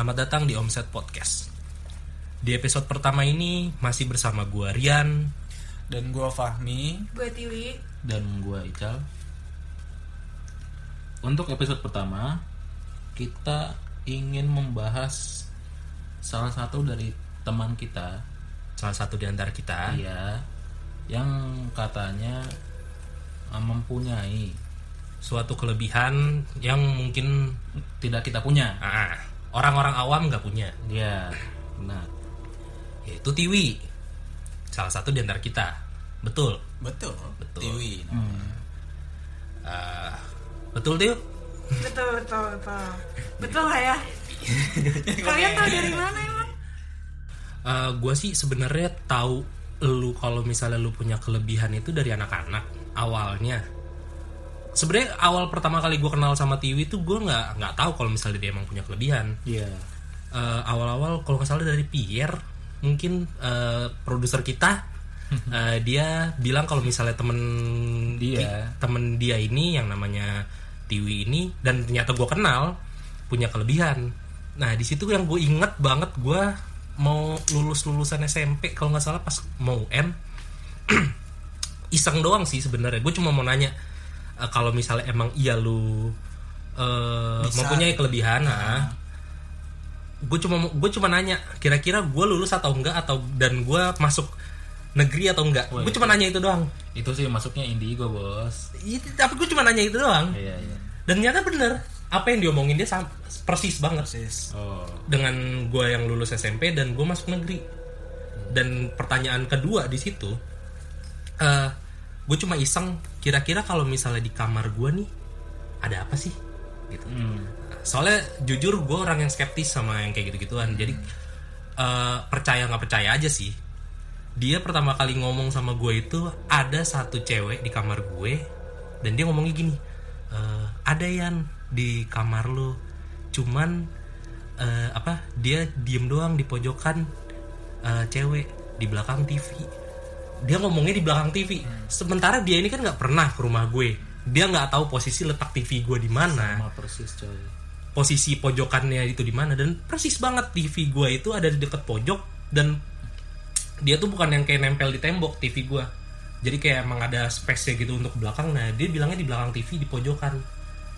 [0.00, 1.52] Selamat datang di Omset Podcast.
[2.40, 5.28] Di episode pertama ini masih bersama gua Rian.
[5.92, 8.96] Dan gue Fahmi Gue Tiwi dan gua Ical.
[11.20, 12.40] Untuk episode pertama,
[13.12, 13.76] kita
[14.08, 15.44] ingin membahas
[16.24, 17.12] salah satu dari
[17.44, 18.24] teman kita,
[18.80, 20.00] Salah satu di antara kita.
[20.00, 20.40] dia
[21.12, 21.28] yang
[21.76, 22.40] katanya
[23.52, 24.48] uh, mempunyai
[25.20, 27.52] Suatu kelebihan yang mungkin
[28.00, 28.80] tidak kita punya.
[28.80, 30.68] ah, orang-orang awam nggak punya.
[30.86, 31.30] Dia,
[31.78, 32.06] benar.
[33.06, 33.78] Yaitu Tiwi.
[34.70, 35.66] Salah satu di antara kita.
[36.20, 36.60] Betul.
[36.80, 37.60] Betul Betul.
[37.60, 38.04] Tiwi
[39.60, 40.16] Ah,
[40.72, 41.12] betul Tiu?
[41.68, 42.84] Betul betul betul
[43.36, 43.96] Betul lah ya
[45.28, 46.48] Kalian tahu dari mana emang?
[47.60, 49.44] Eh, gua sih sebenarnya tahu
[49.84, 52.64] lu kalau misalnya lu punya kelebihan itu dari anak-anak
[52.96, 53.60] awalnya
[54.72, 58.38] sebenarnya awal pertama kali gue kenal sama Tiwi itu gue nggak nggak tahu kalau misalnya
[58.38, 59.66] dia emang punya kelebihan Iya.
[60.30, 62.38] Eh, awal-awal kalau nggak salah dari Pierre
[62.80, 64.86] mungkin eh, produser kita
[65.58, 67.38] eh, dia bilang kalau misalnya temen
[68.18, 68.70] Dia.
[68.78, 70.46] Temen dia ini yang namanya
[70.86, 72.74] Tiwi ini dan ternyata gue kenal
[73.30, 74.10] punya kelebihan
[74.58, 76.42] nah di situ yang gue inget banget gue
[76.98, 80.10] mau lulus lulusan SMP kalau nggak salah pas mau UN
[81.96, 83.70] iseng doang sih sebenarnya gue cuma mau nanya
[84.40, 86.10] eh, kalau misalnya emang iya lu
[86.74, 87.62] eh, Bisa.
[87.64, 88.90] mempunyai kelebihan nah,
[90.20, 94.28] gue cuma gue cuma nanya kira-kira gue lulus atau enggak atau dan gue masuk
[94.94, 95.70] negeri atau enggak?
[95.70, 96.66] Gue cuma nanya itu doang.
[96.98, 98.74] Itu sih masuknya indigo, Bos.
[98.82, 100.34] Iya, tapi gue cuma nanya itu doang.
[100.34, 100.76] Iya, iya.
[101.06, 101.72] dan ternyata bener
[102.10, 103.10] apa yang diomongin dia sam-
[103.46, 104.06] persis banget.
[104.06, 104.50] Persis.
[104.54, 104.86] Oh.
[105.06, 105.34] dengan
[105.70, 107.62] gue yang lulus SMP dan gue masuk negeri.
[108.50, 110.30] Dan pertanyaan kedua di situ
[111.40, 111.68] eh
[112.30, 115.08] gue cuma iseng kira-kira kalau misalnya di kamar gue nih
[115.82, 116.30] ada apa sih?
[116.90, 117.06] Gitu.
[117.06, 117.46] Hmm.
[117.86, 120.78] soalnya jujur gue orang yang skeptis sama yang kayak gitu-gituan.
[120.78, 120.94] Jadi
[121.74, 123.50] eh, percaya nggak percaya aja sih.
[124.38, 128.38] Dia pertama kali ngomong sama gue itu ada satu cewek di kamar gue
[129.02, 129.74] dan dia ngomongnya gini
[130.30, 132.78] "Eh, ada yan di kamar lu.
[133.34, 133.86] Cuman
[134.60, 137.02] eh, apa dia diem doang di pojokan
[137.82, 138.46] eh, cewek
[138.78, 139.66] di belakang TV
[140.46, 143.96] dia ngomongnya di belakang TV sementara dia ini kan nggak pernah ke rumah gue.
[144.20, 146.60] Dia nggak tahu posisi letak TV gue di mana.
[146.60, 147.40] Sama persis, coy.
[147.90, 149.58] posisi pojokannya itu di mana.
[149.58, 152.48] Dan persis banget TV gua itu ada di dekat pojok.
[152.52, 152.78] Dan
[153.82, 155.88] dia tuh bukan yang kayak nempel di tembok TV gua
[156.40, 158.56] jadi kayak emang ada space gitu untuk belakang.
[158.56, 160.40] Nah dia bilangnya di belakang TV di pojokan.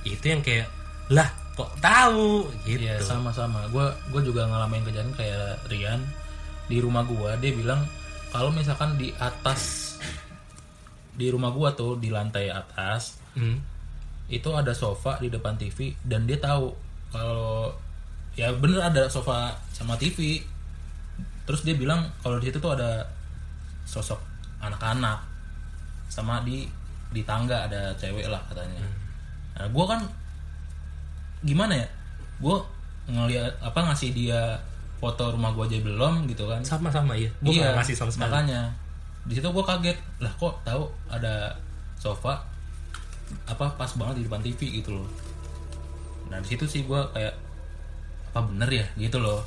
[0.06, 0.70] Itu yang kayak
[1.10, 1.26] lah
[1.58, 2.46] kok tahu?
[2.62, 2.86] Gitu.
[2.86, 3.66] Iya sama-sama.
[3.68, 6.00] Gue gue juga ngalamin kejadian kayak Rian.
[6.70, 7.82] Di rumah gua dia bilang
[8.32, 9.94] kalau misalkan di atas
[11.12, 13.56] di rumah gua tuh di lantai atas Hmm.
[14.28, 16.68] itu ada sofa di depan TV dan dia tahu
[17.08, 17.72] kalau
[18.32, 20.40] ya bener ada sofa sama TV
[21.44, 23.08] terus dia bilang kalau di situ tuh ada
[23.84, 24.20] sosok
[24.60, 25.16] anak-anak
[26.08, 26.68] sama di
[27.08, 28.84] di tangga ada cewek lah katanya.
[29.56, 30.00] Nah gue kan
[31.44, 31.88] gimana ya?
[32.40, 32.56] Gue
[33.08, 34.56] ngeliat apa ngasih dia
[35.02, 36.62] foto rumah gue aja belum gitu kan.
[36.62, 38.30] Sama-sama ya gua nggak ngasih sama sekali.
[38.30, 38.70] makanya.
[39.26, 41.58] Di situ gue kaget lah kok tahu ada
[41.98, 42.46] sofa
[43.50, 45.08] apa pas banget di depan TV gitu loh.
[46.30, 47.34] Nah di situ sih gue kayak
[48.30, 48.86] apa bener ya?
[48.94, 49.42] Gitu loh.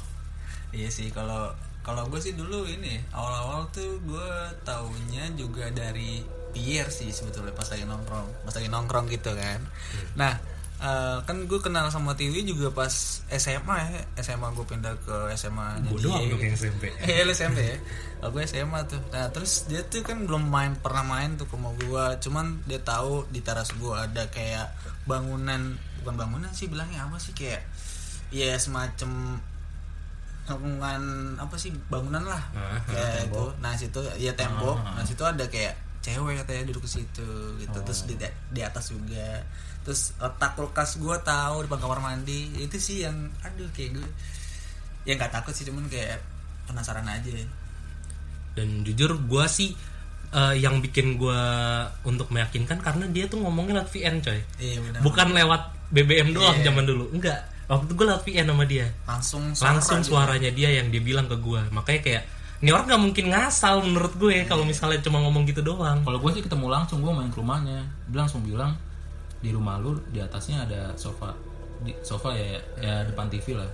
[0.76, 4.32] Iya sih kalau kalau gue sih dulu ini awal-awal tuh gue
[4.68, 6.20] taunya juga dari
[6.52, 9.64] Pierre sih sebetulnya pas lagi nongkrong pas lagi nongkrong gitu kan.
[10.20, 10.36] Nah
[10.78, 12.92] eh, kan gue kenal sama Tiwi juga pas
[13.26, 14.02] SMA ya.
[14.20, 17.78] SMA gue pindah ke SMA bodoh dong yang SMP Iya lu SMP ya.
[18.26, 18.98] Gue SMA tuh.
[19.14, 22.82] Nah terus dia tuh kan belum main Pernah main tuh ke rumah gue Cuman dia
[22.82, 24.74] tahu di teras gue ada kayak
[25.06, 27.62] Bangunan Bukan bangunan sih bilangnya apa sih Kayak
[28.34, 29.38] Ya semacam
[30.46, 31.02] Lingkungan
[31.38, 32.42] Apa sih Bangunan lah.
[32.54, 33.46] Ah, Kayak itu.
[33.62, 34.78] Nah situ Ya tembok.
[34.82, 37.78] Nah situ ada kayak Cewek katanya duduk ke situ gitu.
[37.82, 38.14] Terus di,
[38.50, 39.42] di atas juga
[39.86, 42.50] Terus letak kulkas gue tahu Depan kamar mandi.
[42.58, 44.08] Itu sih yang Aduh kayak gue
[45.06, 46.18] Ya nggak takut sih Cuman kayak
[46.66, 47.30] Penasaran aja.
[48.56, 49.70] Dan jujur gua sih
[50.32, 51.38] eh, yang bikin gua
[52.02, 54.40] untuk meyakinkan karena dia tuh ngomongin lewat VN coy.
[54.58, 55.00] Iya benar.
[55.04, 55.62] bukan lewat
[55.94, 56.72] BBM doang Iya.
[56.72, 57.06] zaman dulu.
[57.14, 57.46] Enggak.
[57.66, 58.88] Waktu itu gue lewat VN sama dia.
[59.06, 62.24] Langsung suara langsung suaranya dia yang dia bilang ke gue makanya kayak
[62.64, 66.02] ini orang nggak mungkin ngasal menurut gue kalau misalnya cuma ngomong gitu doang.
[66.02, 67.86] Kalau gue sih ketemu langsung gue main ke rumahnya.
[68.10, 68.74] Dia langsung bilang
[69.46, 71.38] di rumah lu di atasnya ada sofa.
[71.86, 73.70] Di sofa ya ya depan TV lah.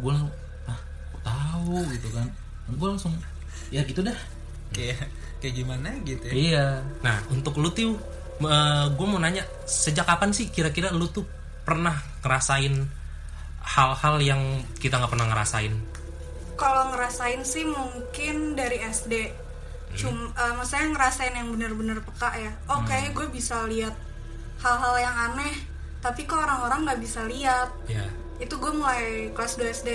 [0.00, 0.32] Gue langsung
[0.64, 0.80] ah
[1.20, 2.24] tahu gitu kan.
[2.72, 3.12] Gue langsung
[3.68, 4.16] ya gitu dah.
[4.72, 5.12] Kayak
[5.44, 6.32] kayak gimana gitu ya.
[6.32, 6.66] iya.
[7.04, 8.00] Nah untuk lu tuh
[8.96, 11.28] gue mau nanya sejak kapan sih kira-kira lu tuh
[11.60, 11.92] pernah
[12.24, 12.72] ngerasain
[13.60, 14.40] hal-hal yang
[14.80, 15.74] kita nggak pernah ngerasain?
[16.56, 19.12] Kalau ngerasain sih mungkin dari SD
[19.90, 22.52] cuma eh, maksudnya ngerasain yang bener-bener peka ya.
[22.72, 23.92] Oke gue bisa lihat
[24.60, 25.54] hal-hal yang aneh
[26.00, 27.68] tapi kok orang-orang nggak bisa lihat.
[27.84, 28.04] Ya
[28.40, 29.90] itu gue mulai kelas 2 SD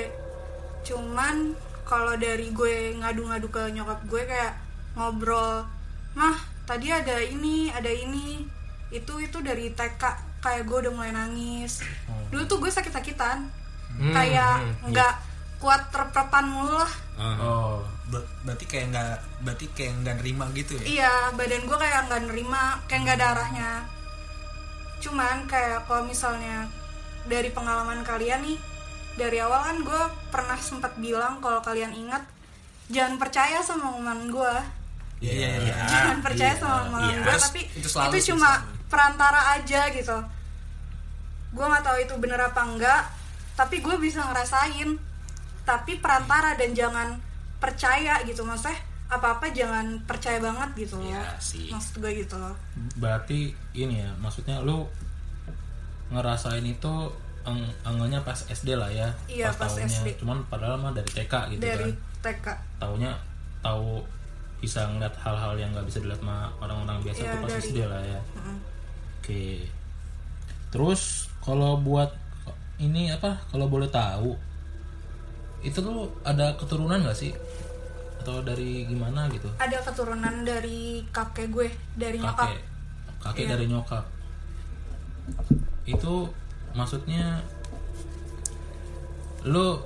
[0.85, 4.53] cuman kalau dari gue ngadu-ngadu ke nyokap gue kayak
[4.93, 5.65] ngobrol
[6.13, 6.37] mah
[6.69, 8.45] tadi ada ini ada ini.
[8.93, 10.03] Itu itu dari TK
[10.45, 11.81] kayak gue udah mulai nangis.
[12.29, 13.49] Dulu tuh gue sakit-sakitan.
[13.95, 15.13] Hmm, kayak hmm, nggak
[15.57, 16.93] kuat terprepan mulu lah.
[17.17, 17.37] Ah.
[17.41, 20.83] oh Ber- berarti kayak nggak berarti kayak nggak nerima gitu ya?
[20.85, 23.71] Iya badan gue kayak nggak nerima kayak nggak ada arahnya
[24.99, 26.67] cuman kayak kalau misalnya
[27.25, 28.57] dari pengalaman kalian nih
[29.15, 32.23] dari awal kan gue pernah sempat bilang kalau kalian ingat
[32.91, 34.55] jangan percaya sama omongan gue
[35.23, 36.61] iya iya iya jangan percaya Iya.
[36.61, 37.17] sama omongan iya.
[37.17, 38.87] gue Terus tapi itu itu, selalu sih, cuma selalu.
[38.91, 40.17] perantara aja gitu
[41.55, 43.01] gue nggak tahu itu bener apa enggak
[43.55, 44.99] tapi gue bisa ngerasain
[45.63, 47.17] tapi perantara dan jangan
[47.57, 48.75] percaya gitu maksudnya
[49.05, 51.69] apa apa jangan percaya banget gitu loh Iya sih.
[51.69, 52.57] maksud gue gitu loh
[52.95, 54.89] berarti ini ya maksudnya lu
[56.07, 56.93] ngerasain itu
[57.43, 59.85] eng enggaknya pas SD lah ya Iya, pas tahunnya.
[59.87, 60.07] SD.
[60.17, 62.45] cuman padahal mah dari TK gitu dari kan TK
[62.79, 63.11] taunya
[63.61, 64.01] tahu
[64.57, 67.77] bisa ngeliat hal-hal yang nggak bisa dilihat sama orang-orang biasa Iya, tuh pas dari- SD
[67.83, 68.57] lah ya Mm.
[69.15, 69.43] oke
[70.67, 71.01] terus
[71.39, 72.09] kalau buat
[72.77, 74.33] ini apa kalau boleh tahu
[75.61, 77.31] itu tuh ada keturunan nggak sih
[78.25, 79.45] atau dari gimana gitu?
[79.55, 82.49] Ada keturunan dari kakek gue dari nyokap.
[82.49, 82.61] Kakek.
[83.21, 83.51] Kakek Iya.
[83.53, 84.05] dari nyokap.
[85.85, 86.33] Itu
[86.73, 87.37] maksudnya
[89.45, 89.77] lu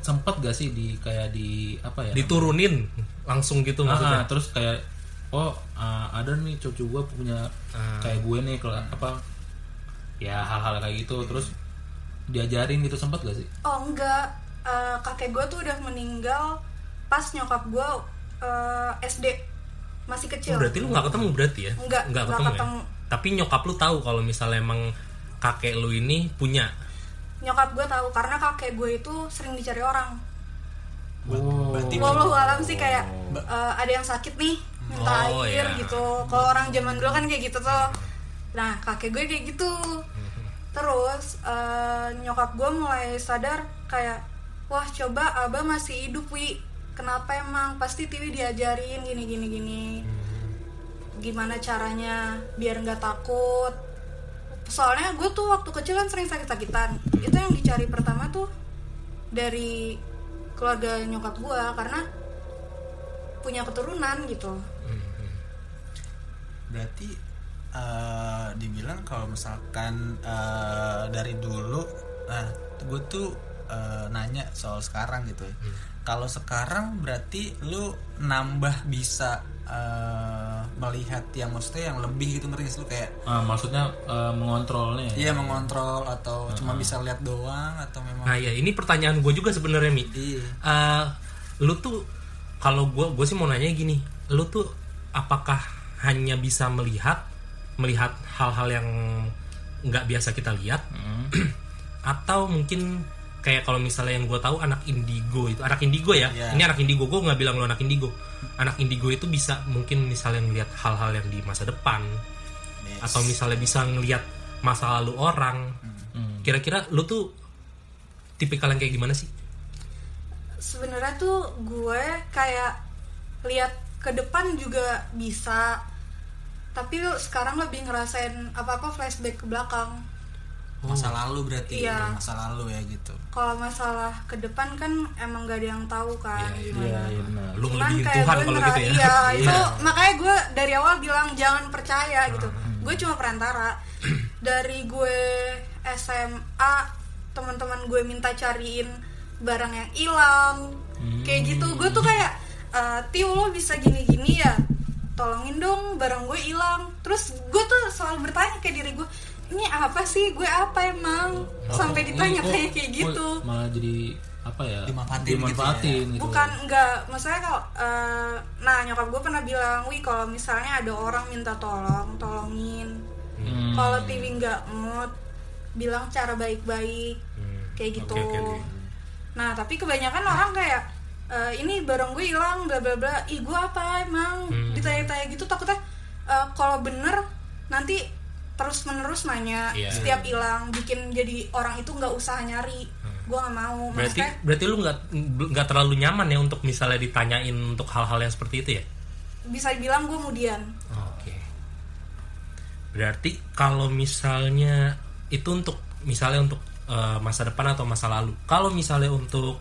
[0.00, 2.12] sempet gak sih di kayak di apa ya?
[2.16, 2.88] Diturunin
[3.28, 4.20] langsung gitu Ah, maksudnya?
[4.24, 4.80] terus kayak
[5.28, 8.00] oh ah, ada nih cucu gue punya Ah.
[8.00, 9.20] kayak gue nih kalau apa
[10.16, 11.52] ya hal-hal kayak gitu terus
[12.24, 13.44] diajarin gitu sempet gak sih?
[13.62, 14.32] Oh enggak.
[14.64, 16.56] Eh, kakek gue tuh udah meninggal
[17.08, 17.88] pas nyokap gue
[18.44, 19.26] eh, SD
[20.08, 20.56] masih kecil.
[20.56, 21.72] Oh, berarti lu nggak ketemu berarti ya?
[21.76, 22.50] Nggak, nggak ketemu, ya?
[22.56, 22.78] ketemu.
[23.08, 24.80] tapi nyokap lu tahu kalau misalnya emang
[25.40, 26.68] kakek lu ini punya?
[27.44, 30.16] Nyokap gue tahu karena kakek gue itu sering dicari orang.
[31.28, 31.76] Oh.
[31.76, 33.04] berarti walau alam sih kayak
[33.36, 34.56] eh, ada yang sakit nih
[34.88, 35.76] minta Oh, air iya.
[35.76, 36.24] gitu.
[36.24, 37.84] Kalau orang zaman dulu kan kayak gitu tuh.
[38.56, 39.72] Nah kakek gue kayak gitu.
[40.72, 43.60] Terus eh, nyokap gue mulai sadar
[43.92, 44.24] kayak
[44.72, 46.56] wah coba abah masih hidup wi
[46.98, 47.78] kenapa emang?
[47.78, 49.82] Pasti Tiwi diajarin gini gini gini.
[51.22, 53.70] Gimana caranya biar nggak takut.
[54.66, 56.98] Soalnya gue tuh waktu kecil kan sering sakit-sakitan.
[57.22, 58.50] Itu yang dicari pertama tuh
[59.30, 59.94] dari
[60.58, 62.00] keluarga nyokap gue karena
[63.46, 64.58] punya keturunan gitu.
[66.74, 67.08] Berarti
[67.78, 72.44] eh, dibilang kalau misalkan eh, dari dulu nah
[72.84, 73.32] gue tuh
[73.72, 75.56] eh, nanya soal sekarang gitu ya
[76.08, 82.88] kalau sekarang berarti lu nambah bisa eh, melihat yang maksudnya yang lebih gitu ngerti lu?
[82.88, 85.28] Kayak Ah, maksudnya eh, mengontrolnya ya?
[85.28, 89.52] Iya mengontrol atau cuma bisa lihat doang atau memang nah ya ini pertanyaan gue juga
[89.52, 90.08] sebenarnya mi.
[90.08, 90.40] Iya.
[90.64, 91.04] Eh,
[91.60, 92.00] lu tuh
[92.56, 94.00] kalau gue gue sih mau nanya gini
[94.32, 94.64] lu tuh
[95.12, 95.60] apakah
[96.00, 97.28] hanya bisa melihat
[97.76, 98.88] melihat hal-hal yang
[99.80, 101.28] nggak biasa kita lihat Hmm.
[102.16, 103.04] atau mungkin
[103.48, 105.64] kayak kalau misalnya yang gue tahu anak indigo itu.
[105.64, 106.28] Anak indigo ya.
[106.28, 106.52] Iya.
[106.52, 108.12] ini anak indigo gue nggak bilang lu anak indigo.
[108.60, 112.04] Anak indigo itu bisa mungkin misalnya ngelihat hal-hal yang di masa depan.
[112.84, 113.08] Yes.
[113.08, 114.20] atau misalnya bisa ngelihat
[114.60, 115.72] masa lalu orang.
[116.12, 116.42] Hmm.
[116.42, 117.30] kira-kira lu tuh
[118.36, 119.30] tipikal yang kayak gimana sih?
[120.58, 122.02] Sebenarnya tuh gue
[122.34, 122.72] kayak
[123.48, 123.72] lihat
[124.04, 125.80] ke depan juga bisa.
[126.76, 130.07] Tapi lu sekarang lebih ngerasain apa apa flashback ke belakang
[130.80, 131.90] masa lalu berarti Iya.
[131.90, 136.14] ya, masa lalu ya gitu kalau masalah ke depan kan emang gak ada yang tahu
[136.16, 138.94] kan Iya, gimana iya iya benar lu Cuman kayak Tuhan gue kalau ngera- gitu ya
[138.94, 142.46] Iya, itu makanya gue dari awal bilang jangan percaya gitu.
[142.46, 142.78] Hmm.
[142.80, 143.74] Gue cuma perantara.
[144.40, 145.16] Dari gue
[145.84, 146.74] SMA,
[147.32, 148.86] teman-teman gue minta cariin
[149.38, 150.56] barang yang hilang.
[150.94, 151.22] Hmm.
[151.22, 151.66] Kayak gitu.
[151.74, 152.30] Gue tuh kayak
[152.70, 154.54] eh Tio lo bisa gini-gini ya.
[155.12, 156.94] Tolongin dong barang gue hilang.
[157.00, 159.06] Terus gue tuh selalu bertanya ke diri gue,
[159.48, 160.30] ini apa sih?
[160.30, 161.44] Gue apa emang?
[161.68, 163.28] Sampai Ini ditanya-tanya kok- kayak kok gitu.
[163.42, 163.96] malah jadi
[164.40, 169.42] apa ya Dimanfaatin gitu dimanfaatin gitu, bukan enggak maksudnya kalau eh, nah nyokap gue pernah
[169.42, 172.96] bilang wih kalau misalnya ada orang minta tolong tolongin
[173.36, 173.70] Hmm.
[173.70, 175.12] kalau TV nggak mood
[175.74, 177.60] bilang cara baik-baik Hmm.
[177.72, 178.58] kayak gitu Oke, oke, oke.
[179.34, 180.82] nah tapi kebanyakan orang kayak
[181.28, 184.72] eh, ini barang gue hilang bla bla bla ih gue apa emang Hmm.
[184.72, 185.76] ditanya-tanya gitu takutnya
[186.24, 187.20] eh, kalau bener
[187.68, 188.00] nanti
[188.58, 189.94] terus menerus nanya Iya.
[189.94, 192.90] setiap hilang bikin jadi orang itu nggak usah nyari
[193.28, 194.96] gue nggak mau berarti maksudnya berarti lu nggak
[195.54, 198.84] nggak terlalu nyaman ya untuk misalnya ditanyain untuk hal-hal yang seperti itu ya
[199.48, 200.60] bisa dibilang gue kemudian
[200.90, 201.34] Oke.
[202.88, 204.96] Berarti kalau misalnya
[205.28, 208.32] itu untuk misalnya untuk eh, masa depan atau masa lalu.
[208.48, 209.60] Kalau misalnya untuk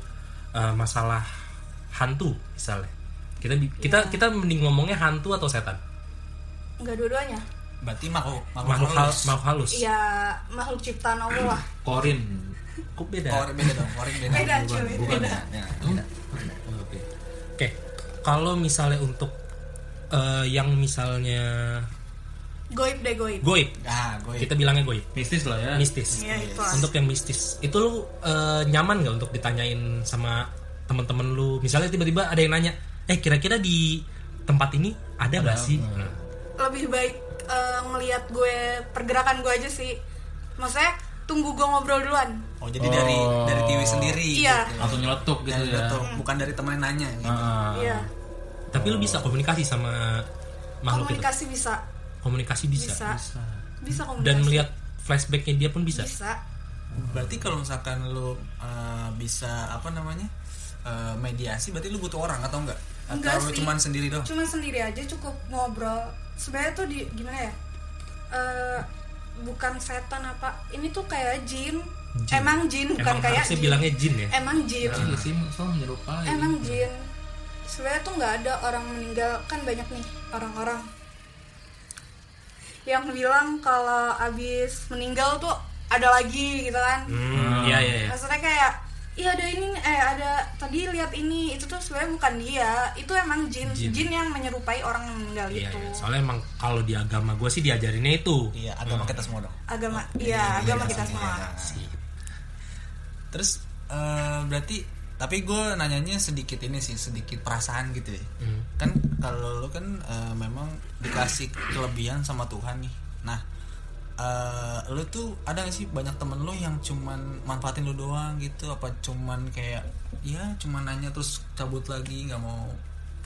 [0.56, 1.22] eh, masalah
[1.94, 2.90] hantu misalnya.
[3.38, 5.76] Kita kita kita mending ngomongnya hantu atau setan?
[6.78, 7.42] nggak dua-duanya
[7.78, 9.20] berarti makhluk Makhluk hal, halus.
[9.24, 9.72] makhluk halus.
[9.78, 10.00] ya
[10.50, 12.20] makhluk ciptaan Allah lah Korin.
[12.94, 13.30] Kok beda?
[13.30, 16.04] Korin beda dong korin beda beda cuy bukan beda ya, beda.
[16.78, 16.98] Oke.
[17.54, 17.68] Oke.
[18.22, 19.32] Kalau misalnya untuk
[20.10, 21.80] eh, yang misalnya
[22.68, 25.74] goib deh goib goib, ah gue kita bilangnya goib, Mistis lah ya.
[25.80, 26.20] mistis.
[26.20, 26.76] ya itu lah.
[26.76, 30.52] Untuk yang mistis, itu lu eh, nyaman gak untuk ditanyain sama
[30.84, 31.64] temen-temen lu?
[31.64, 32.76] Misalnya tiba-tiba ada yang nanya,
[33.08, 34.04] eh kira-kira di
[34.44, 35.80] tempat ini ada nggak sih?
[35.80, 36.12] Nah,
[36.68, 37.14] lebih baik
[37.48, 38.56] eh, ngelihat gue
[38.90, 39.96] pergerakan gue aja sih
[40.56, 40.92] maksudnya
[41.24, 43.44] tunggu gue ngobrol duluan oh jadi dari Oh.
[43.44, 44.64] dari Tiwi sendiri Iya.
[44.66, 44.80] gitu.
[44.80, 45.80] Langsung nyeletuk gitu Dari ya.
[45.82, 47.28] Dato, bukan dari temen nanya gitu.
[47.30, 47.76] Ah.
[47.76, 47.98] iya
[48.68, 50.20] Tapi lu bisa komunikasi sama
[50.80, 51.18] makhluk itu?
[51.18, 51.74] komunikasi bisa
[52.20, 53.14] Komunikasi bisa.
[53.14, 53.44] bisa
[53.80, 54.68] bisa komunikasi Dan melihat
[55.00, 56.04] flashbacknya dia pun bisa.
[56.04, 56.42] bisa
[57.14, 60.26] berarti kalau misalkan lu uh, bisa apa namanya
[60.82, 63.58] uh, mediasi berarti lu butuh orang atau enggak atau Enggak lu sih.
[63.58, 66.02] cuman sendiri doang cuma sendiri aja cukup ngobrol
[66.38, 67.54] sebenarnya tuh di gimana ya
[68.28, 68.80] Eh,
[69.40, 71.80] bukan setan apa ini tuh kayak jin,
[72.22, 72.34] Jin.
[72.36, 73.58] emang jin bukan Emang kayak jin.
[73.58, 74.28] bilangnya jin ya?
[74.34, 76.26] emang jin Iya sih, soalnya menyerupai.
[76.28, 76.92] emang jin
[77.64, 80.82] sebenarnya tuh nggak ada orang meninggal kan banyak nih orang-orang
[82.84, 85.52] yang bilang kalau abis meninggal tuh
[85.88, 88.08] ada lagi gitu kan Hmm, iya iya iya.
[88.08, 88.72] maksudnya kayak
[89.18, 93.40] iya ada ini eh ada tadi lihat ini itu tuh sebenarnya bukan dia itu emang
[93.48, 93.90] jin Jin.
[93.90, 95.92] jin, yang menyerupai orang yang meninggal Iya, itu iya.
[95.92, 98.54] Soalnya emang kalau di agama gue sih diajarinnya itu.
[98.54, 101.82] iya agama kita semua dong agama iya agama kita semua Sih.
[103.28, 104.78] terus eh, berarti
[105.18, 108.62] tapi gue nanyanya sedikit ini sih sedikit perasaan gitu ya Hmm.
[108.78, 110.70] kan kalau lu kan eh, memang
[111.00, 112.94] dikasih kelebihan sama Tuhan nih
[113.24, 113.42] nah
[114.18, 118.70] eh, lu tuh ada gak sih banyak temen lu yang cuman manfaatin lu doang gitu?
[118.74, 119.86] Apa cuman kayak
[120.26, 122.68] ya cuman nanya terus cabut lagi nggak mau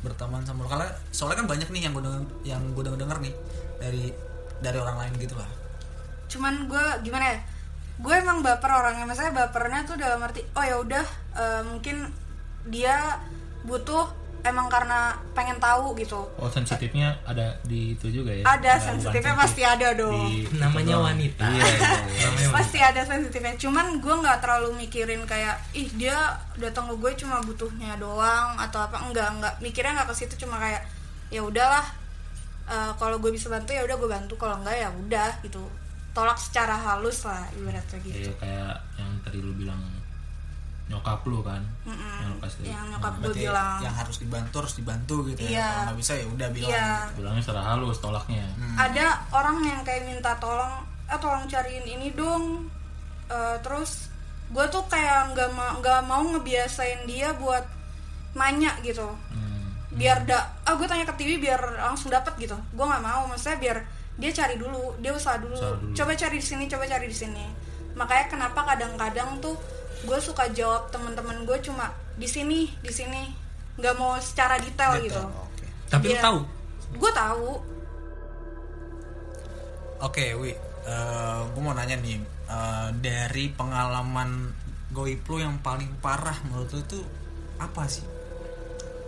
[0.04, 0.70] berteman sama lu?
[0.70, 3.34] Karena soalnya kan banyak nih yang gue denger, yang gue denger, denger nih
[3.80, 4.04] dari
[4.62, 5.50] dari orang lain gitu lah.
[6.30, 7.38] Cuman gue gimana ya?
[8.02, 9.06] Gue emang baper orangnya.
[9.08, 11.06] Maksudnya bapernya tuh dalam arti oh ya udah
[11.38, 12.12] eh, mungkin
[12.70, 13.18] dia
[13.66, 18.42] butuh emang karena pengen tahu gitu Oh sensitifnya ada di itu juga ya?
[18.44, 19.44] ada sensitifnya sensitif.
[19.46, 21.46] pasti ada dong Di- Namanya wanita.
[21.46, 21.90] Iya, iya, iya.
[22.24, 22.56] Namanya wanita.
[22.56, 26.18] pasti ada sensitifnya cuman gue nggak terlalu mikirin kayak ih dia
[26.56, 30.58] datang ke gue cuma butuhnya doang atau apa enggak enggak mikirnya nggak ke situ cuma
[30.58, 30.82] kayak
[31.30, 31.86] ya udahlah
[32.66, 35.62] eh, kalau gue bisa bantu ya udah gue bantu kalau enggak ya udah gitu
[36.12, 39.80] tolak secara halus lah ibaratnya gitu Iya kayak yang tadi lu bilang
[40.92, 41.64] nyokap lu kan?
[41.88, 42.18] Mm-mm.
[42.22, 43.78] yang lu kasih yang nyokap gue berarti bilang.
[43.80, 45.50] yang harus dibantu harus dibantu gitu ya.
[45.50, 45.66] Iya.
[45.66, 46.92] kalau nggak bisa ya udah bilang iya.
[47.16, 48.46] bilangnya secara halus tolaknya.
[48.76, 50.74] Ada orang yang kayak minta tolong
[51.08, 52.68] eh tolong cariin ini dong.
[53.28, 54.12] Eh, terus
[54.52, 57.64] gue tuh kayak nggak mau nggak mau ngebiasain dia buat
[58.36, 59.08] nanya gitu.
[59.08, 59.50] Hmm.
[59.92, 62.56] biar da ah gue tanya ke TV biar langsung dapat gitu.
[62.72, 63.78] Gue nggak mau maksudnya biar
[64.16, 65.92] dia cari dulu dia usaha dulu, Usaha dulu.
[65.96, 67.46] coba cari di sini coba cari di sini.
[67.96, 69.56] Makanya kenapa kadang-kadang tuh
[70.02, 73.22] gue suka jawab teman-teman gue cuma di sini di sini
[73.78, 76.22] nggak mau secara detail, Detail, gitu oke Tapi lu Iya.
[76.22, 76.40] tahu
[76.98, 77.48] gue tahu
[80.02, 80.50] Oke, Wi,
[81.54, 82.18] gue mau nanya nih
[82.50, 84.50] eh, dari pengalaman
[84.90, 87.00] goib lu yang paling parah menurut lu itu
[87.62, 88.02] apa sih?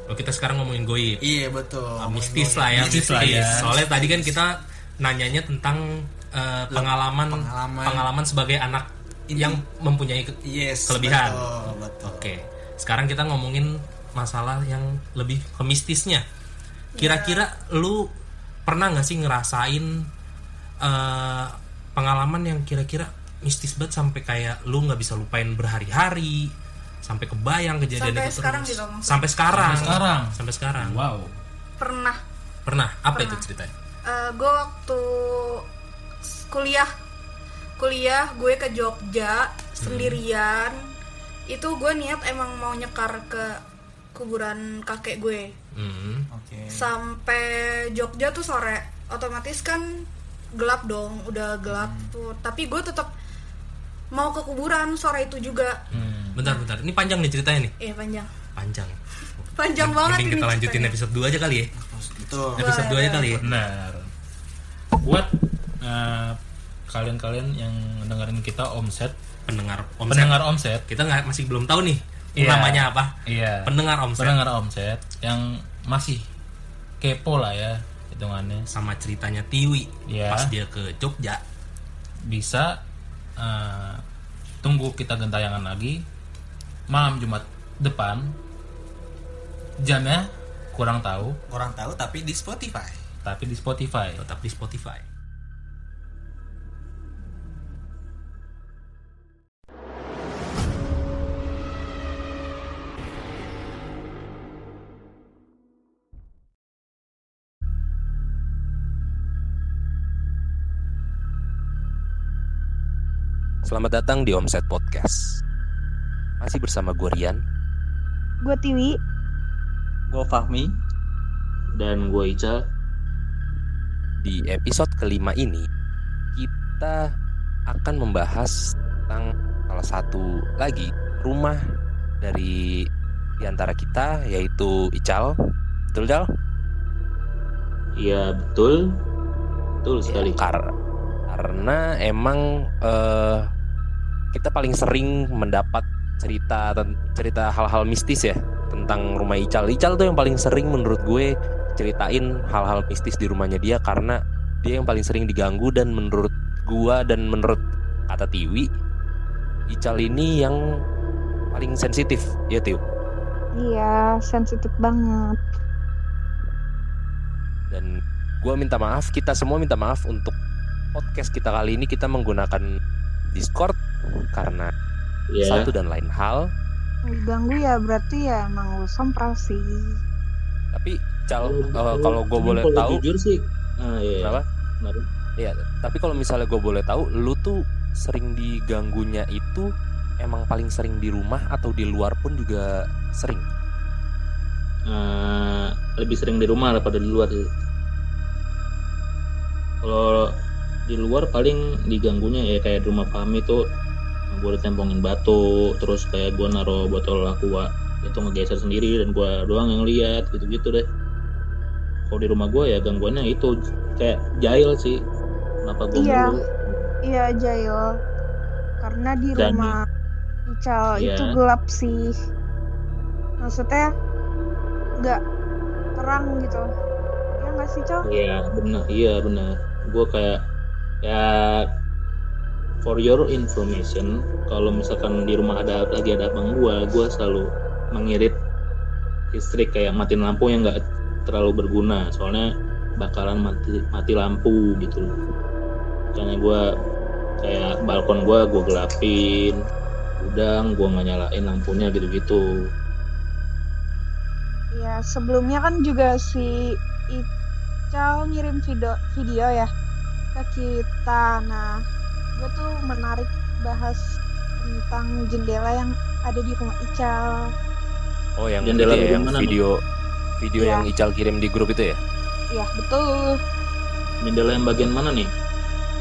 [0.05, 1.17] Oh, kita sekarang ngomongin goib.
[1.17, 1.81] Iya betul.
[1.81, 2.59] Ngomongin mistis goib.
[2.61, 3.41] lah ya, Mistis lah ya.
[3.57, 4.45] Soalnya tadi kan kita
[5.01, 5.77] nanyanya tentang
[6.29, 7.83] eh, pengalaman, pengalaman.
[7.89, 8.85] pengalaman sebagai anak
[9.25, 10.85] yang mempunyai ke- Yes.
[10.85, 11.31] kelebihan.
[11.31, 12.07] Betul, betul.
[12.09, 12.33] Oke,
[12.75, 13.79] sekarang kita ngomongin
[14.11, 16.21] masalah yang lebih ke mistisnya.
[16.93, 18.05] Kira-kira lu
[18.63, 19.85] pernah nggak sih ngerasain
[20.75, 21.45] eh,
[21.93, 23.07] pengalaman yang kira-kira
[23.39, 26.51] mistis banget sampai kayak lu nggak bisa lupain berhari-hari,
[26.99, 28.71] sampai kebayang kejadian Sampai itu sekarang terus.
[28.71, 29.07] gitu maksudnya?
[29.07, 29.69] Sampai sekarang.
[29.69, 30.21] Sampai sekarang?
[30.31, 30.87] Sampai sekarang.
[30.91, 31.17] wow
[31.75, 32.15] pernah
[32.63, 32.89] Pernah?
[32.99, 33.27] Apa Pernah.
[33.29, 33.75] itu ceritanya?
[34.33, 34.99] gue waktu
[36.49, 36.87] kuliah
[37.75, 40.71] kuliah gue ke Jogja sendirian
[41.45, 43.45] itu gue niat emang mau nyekar ke
[44.11, 45.41] kuburan kakek gue
[45.73, 46.21] Hmm.
[46.29, 46.69] Oke.
[46.69, 47.43] sampai
[47.89, 48.77] Jogja tuh sore
[49.07, 49.81] otomatis kan
[50.53, 53.09] gelap dong udah gelap tuh tapi gue tetap
[54.09, 56.21] mau ke kuburan sore itu juga hmm.
[56.33, 56.77] Bentar, bentar.
[56.77, 57.71] Ini panjang nih ceritanya nih.
[57.79, 58.89] eh panjang Panjang.
[59.53, 60.89] panjang banget Mending ini kita lanjutin ceritanya.
[60.89, 61.65] episode 2 aja kali ya.
[62.15, 62.49] Betul.
[62.55, 63.37] Episode 2 aja kali ya.
[63.39, 63.91] benar
[64.95, 65.25] buat
[65.81, 66.31] eh,
[66.93, 67.73] kalian-kalian yang
[68.05, 69.17] dengerin kita omset.
[69.49, 70.13] Pendengar omset.
[70.13, 70.79] Pendengar omset.
[70.85, 71.97] Kita nggak masih belum tahu nih
[72.37, 72.49] Iya.
[72.53, 73.03] namanya apa.
[73.25, 73.65] Iya.
[73.65, 74.21] Pendengar omset.
[74.21, 75.57] Pendengar omset yang
[75.89, 76.21] masih
[77.01, 77.81] kepo lah ya
[78.13, 78.61] hitungannya.
[78.69, 79.89] Sama ceritanya Tiwi.
[80.05, 80.29] Iya.
[80.29, 81.41] pas dia ke Jogja.
[82.29, 82.85] Bisa
[83.33, 83.93] eh,
[84.61, 86.05] tunggu kita gentayangan lagi.
[86.85, 87.41] Malam Jumat
[87.81, 88.21] depan
[89.81, 90.29] jamnya
[90.77, 91.33] kurang tahu.
[91.49, 93.01] Orang tahu tapi di Spotify.
[93.23, 94.11] tapi di Spotify.
[94.19, 95.12] Tetap di Spotify
[113.63, 115.41] Selamat datang di Omset Podcast.
[116.39, 117.39] Masih bersama gue Rian.
[118.43, 118.99] gue Tiwi
[120.11, 120.67] Gue Fahmi
[121.79, 122.67] dan gue Ica
[124.19, 125.63] Di episode kelima ini,
[126.35, 127.07] kita
[127.63, 129.31] akan membahas tentang
[129.67, 130.91] salah satu lagi
[131.23, 131.55] rumah
[132.19, 132.83] dari
[133.39, 135.35] di antara kita, yaitu Ical.
[135.91, 136.23] Betul, Cal?
[137.93, 138.89] iya betul
[139.79, 140.73] betul Ya, sekali kar-
[141.33, 143.39] karena emang eh,
[144.37, 145.81] kita paling sering mendapat
[146.21, 146.77] cerita
[147.17, 148.37] cerita hal-hal mistis ya
[148.69, 149.65] tentang rumah Ical.
[149.65, 151.33] Ical tuh yang paling sering menurut gue
[151.73, 154.21] ceritain hal-hal mistis di rumahnya dia karena
[154.61, 156.31] dia yang paling sering diganggu dan menurut
[156.69, 157.59] gua dan menurut
[158.07, 158.69] kata Tiwi
[159.73, 160.79] Ical ini yang
[161.49, 162.21] paling sensitif.
[162.47, 162.77] Ya Tiu
[163.57, 165.37] iya sensitif banget.
[167.73, 168.01] Dan
[168.45, 170.33] gua minta maaf kita semua minta maaf untuk
[170.93, 172.61] podcast kita kali ini kita menggunakan
[173.33, 173.73] Discord
[174.31, 174.69] karena
[175.33, 176.47] ya satu dan lain hal.
[177.03, 179.59] Diganggu ya berarti ya emang lu sompral sih.
[180.71, 180.95] Tapi
[181.27, 183.37] cal Kalau- eh, kalau- gue boleh kalau tahu jujur sih
[183.79, 184.41] ah, iya, Kenapa?
[184.79, 184.99] Kenapa?
[185.33, 185.49] ya
[185.81, 189.73] tapi kalau misalnya gue boleh tahu lu tuh sering diganggunya itu
[190.21, 193.39] emang paling sering di rumah atau di luar pun juga sering?
[194.83, 195.67] Eh,
[195.97, 197.47] lebih sering di rumah daripada di luar sih.
[199.79, 200.27] Kalau
[200.83, 203.63] di luar paling diganggunya ya kayak di rumah Fahmi tuh
[204.43, 207.71] gue ditempongin batu terus kayak gue naro botol aqua
[208.03, 210.83] itu ngegeser sendiri dan gue doang yang lihat gitu-gitu deh.
[212.11, 213.55] Kalau di rumah gue ya gangguannya itu
[213.95, 214.99] kayak jahil sih
[215.63, 216.23] kenapa gue Iya.
[216.27, 216.43] mulu
[216.99, 217.79] iya Jail
[218.83, 219.87] karena di Dan- rumah
[220.43, 221.15] Ical Iya.
[221.15, 222.11] itu gelap sih.
[223.39, 223.95] Maksudnya
[224.99, 225.21] nggak
[225.95, 226.63] terang gitu.
[227.39, 229.55] Ya nggak sih Cal Iya benar, iya benar.
[229.87, 230.43] Gue kayak
[231.03, 231.23] ya
[232.79, 237.51] for your information, kalau misalkan di rumah ada lagi ada abang gue, gue selalu
[237.91, 238.31] mengirit
[239.35, 240.79] listrik kayak matiin lampu yang nggak
[241.27, 242.55] terlalu berguna, soalnya
[242.95, 245.03] bakalan mati mati lampu gitu.
[246.11, 246.61] Makanya gue
[247.43, 249.55] kayak balkon gue gue gelapin,
[250.31, 252.67] udang gue nggak nyalain lampunya gitu-gitu.
[254.79, 256.75] Ya sebelumnya kan juga si
[257.11, 259.67] Ical ngirim video video ya
[260.33, 261.23] ke kita.
[261.43, 261.79] Nah,
[262.37, 263.29] gue tuh menarik
[263.61, 263.97] bahas
[264.59, 265.91] tentang jendela yang
[266.21, 267.51] ada di rumah Ical.
[268.33, 269.77] oh yang Jendela ya, yang mana, video
[270.39, 270.71] video Iya.
[270.73, 271.97] yang Ical kirim di grup itu ya
[272.49, 273.37] Ya betul.
[274.23, 275.27] Jendela yang bagian mana nih?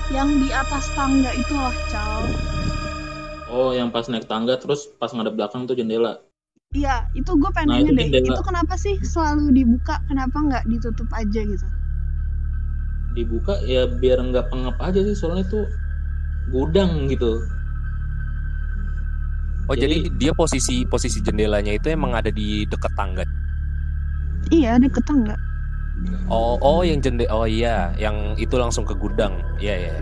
[0.09, 2.23] Yang di atas tangga itu loh Cal.
[3.47, 6.23] Oh, yang pas naik tangga terus pas ngadep belakang tuh jendela.
[6.73, 8.09] Iya, itu gue pengen Nah, itu deh.
[8.09, 8.33] jendela.
[8.33, 10.01] Itu kenapa sih selalu dibuka?
[10.09, 11.67] Kenapa nggak ditutup aja gitu?
[13.13, 15.61] Dibuka ya biar nggak pengap aja sih soalnya itu
[16.51, 17.45] gudang gitu.
[19.71, 23.23] Oh jadi, Jadi- dia posisi posisi jendelanya itu emang ada di dekat tangga?
[24.51, 25.37] Iya, deket tangga.
[26.27, 29.39] oh oh yang jende oh iya yang itu langsung ke gudang.
[29.63, 29.95] Iya iya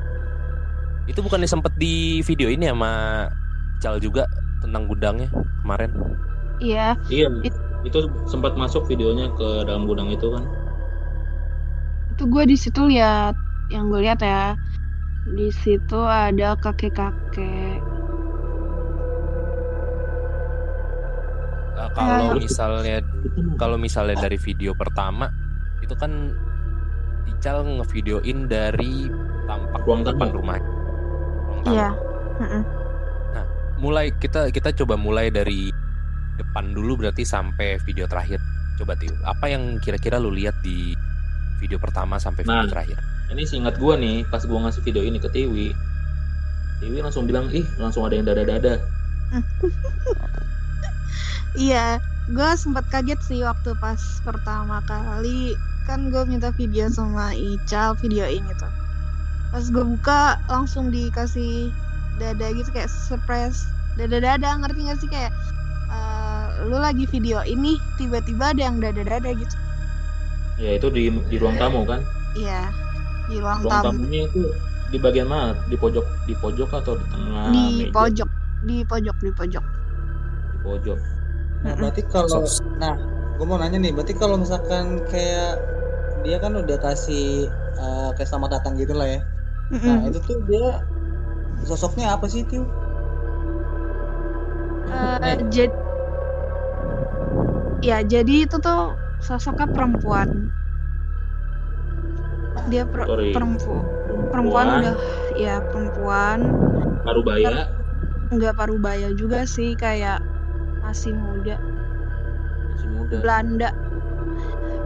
[1.05, 3.27] itu bukannya sempet di video ini sama
[3.77, 4.25] Ical juga
[4.63, 5.29] tentang gudangnya
[5.61, 5.91] kemarin?
[6.63, 10.45] Iya, iya It- itu sempat masuk videonya ke dalam gudang itu kan
[12.21, 13.33] itu gue di situ lihat
[13.73, 14.53] yang gue lihat ya
[15.33, 17.81] di situ ada kakek-kakek
[21.81, 23.01] Uh, kalau misalnya
[23.57, 25.33] kalau misalnya dari video pertama
[25.81, 26.37] itu kan
[27.25, 29.09] Ical ngevideoin dari
[29.49, 30.61] tampak Ruang depan rumah.
[30.61, 31.73] Ruang tamu.
[31.73, 31.89] Iya.
[33.81, 35.73] Mulai kita kita coba mulai dari
[36.37, 38.37] depan dulu berarti sampai video terakhir.
[38.77, 40.93] Coba Tio, apa yang kira-kira lu lihat di
[41.61, 42.71] video pertama sampai video Nah.
[42.73, 42.99] terakhir?
[43.31, 45.71] ini seingat gua nih pas gua ngasih video ini ke Tiwi
[46.81, 48.81] Tiwi langsung bilang ih langsung ada yang dada-dada
[51.59, 51.99] Iya,
[52.31, 58.47] gue sempat kaget sih waktu pas pertama kali kan gue minta video sama Ical videoin
[58.47, 58.69] itu.
[59.51, 61.75] pas gue buka langsung dikasih
[62.23, 63.67] dada gitu kayak surprise
[63.99, 65.35] dada dada ngerti gak sih kayak
[65.91, 69.57] eh, lu lagi video ini tiba-tiba ada yang dada dada gitu
[70.61, 72.01] Ya itu di di ruang tamu kan.
[72.39, 72.71] iya
[73.29, 74.43] di ruang Ruang tamu tamunya itu
[74.93, 75.51] di bagian mana?
[75.71, 77.91] Di pojok di pojok atau di tengah di meja?
[77.95, 78.31] pojok
[78.67, 79.65] di pojok di pojok
[80.53, 80.99] Di pojok.
[81.65, 82.43] Nah, berarti kalau
[82.81, 82.95] nah,
[83.37, 85.61] gue mau nanya nih, berarti kalau misalkan kayak
[86.25, 87.49] dia kan udah kasih
[87.81, 89.21] eh, kayak selamat datang gitu lah ya.
[89.87, 90.09] Nah, Mm-mm.
[90.09, 90.83] itu tuh dia
[91.69, 92.65] sosoknya apa sih itu?
[94.91, 95.79] Eh, jad-
[97.81, 100.51] ya jadi itu tuh sosoknya perempuan.
[102.69, 103.33] Dia per- Sorry.
[103.33, 103.87] perempu-
[104.31, 104.67] perempuan.
[104.81, 104.97] udah
[105.37, 106.39] ya perempuan.
[107.03, 107.71] Parubaya.
[108.31, 110.23] nggak parubaya juga sih kayak
[110.81, 111.59] masih muda.
[112.71, 113.17] Masih muda.
[113.19, 113.71] Belanda.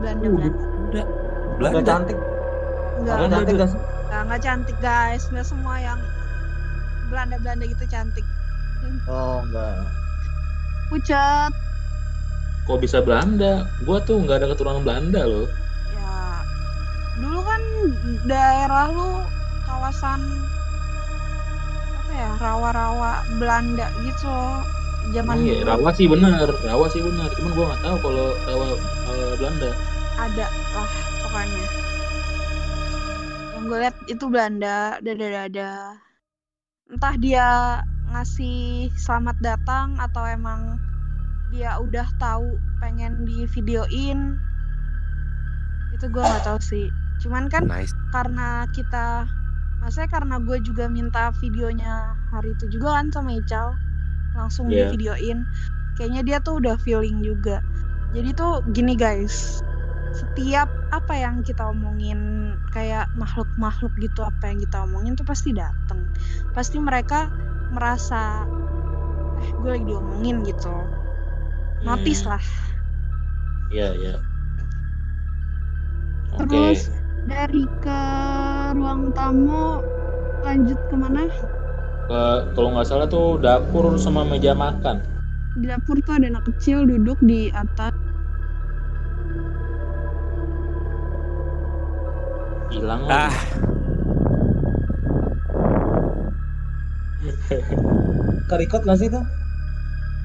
[0.01, 1.03] Belanda Uh, Belanda.
[1.59, 1.81] Belanda.
[1.85, 2.19] cantik.
[2.95, 3.55] nggak Gak cantik.
[3.55, 3.71] nggak
[4.25, 5.23] nggak cantik guys.
[5.29, 6.01] Nggak semua yang
[7.07, 8.25] Belanda Belanda gitu cantik.
[9.05, 9.85] Oh, enggak.
[10.87, 11.53] pucat
[12.65, 13.69] Kok bisa Belanda?
[13.85, 15.47] Gua tuh nggak ada keturunan Belanda loh.
[15.93, 16.41] ya
[17.21, 17.63] dulu kan
[18.25, 19.21] daerah lu
[19.65, 20.21] kawasan
[21.95, 24.33] apa ya rawa-rawa Belanda gitu
[25.13, 27.29] zaman Emang iya, Rawa sih benar, Rawa sih benar.
[27.37, 28.67] Cuman gua nggak tahu kalau Rawa
[29.13, 29.71] eh, Belanda.
[30.15, 31.65] ada lah pokoknya
[33.51, 35.99] yang gue lihat itu Belanda dada-dada
[36.87, 37.49] entah dia
[38.15, 40.79] ngasih selamat datang atau emang
[41.53, 44.39] dia udah tahu pengen di videoin
[45.95, 46.87] itu gue nggak tahu sih.
[47.23, 47.95] Cuman kan Nice.
[48.11, 49.25] karena kita
[49.79, 53.79] maksudnya karena gue juga minta videonya hari itu juga kan sama Ical
[54.35, 54.91] langsung Iya.
[54.91, 55.47] di videoin
[55.95, 57.63] kayaknya dia tuh udah feeling juga.
[58.15, 59.63] Jadi tuh gini guys.
[60.15, 66.07] Setiap apa yang kita omongin kayak makhluk-makhluk gitu apa yang kita omongin tuh pasti dateng.
[66.55, 67.31] Pasti mereka
[67.75, 68.47] merasa
[69.43, 70.71] eh gue lagi diomongin gitu
[71.85, 72.45] notice Hmm, lah
[73.73, 74.15] Iya, iya.
[76.37, 76.47] Oke.
[76.47, 76.81] Terus
[77.27, 78.01] dari ke
[78.77, 79.81] ruang tamu
[80.45, 81.27] lanjut ke mana?
[82.07, 85.01] Ke- kalau nggak salah tuh dapur sama meja makan.
[85.59, 87.91] Di dapur tuh ada anak kecil duduk di atas.
[92.71, 93.31] Hilang Ah.
[98.51, 99.21] Kerikot gak sih itu?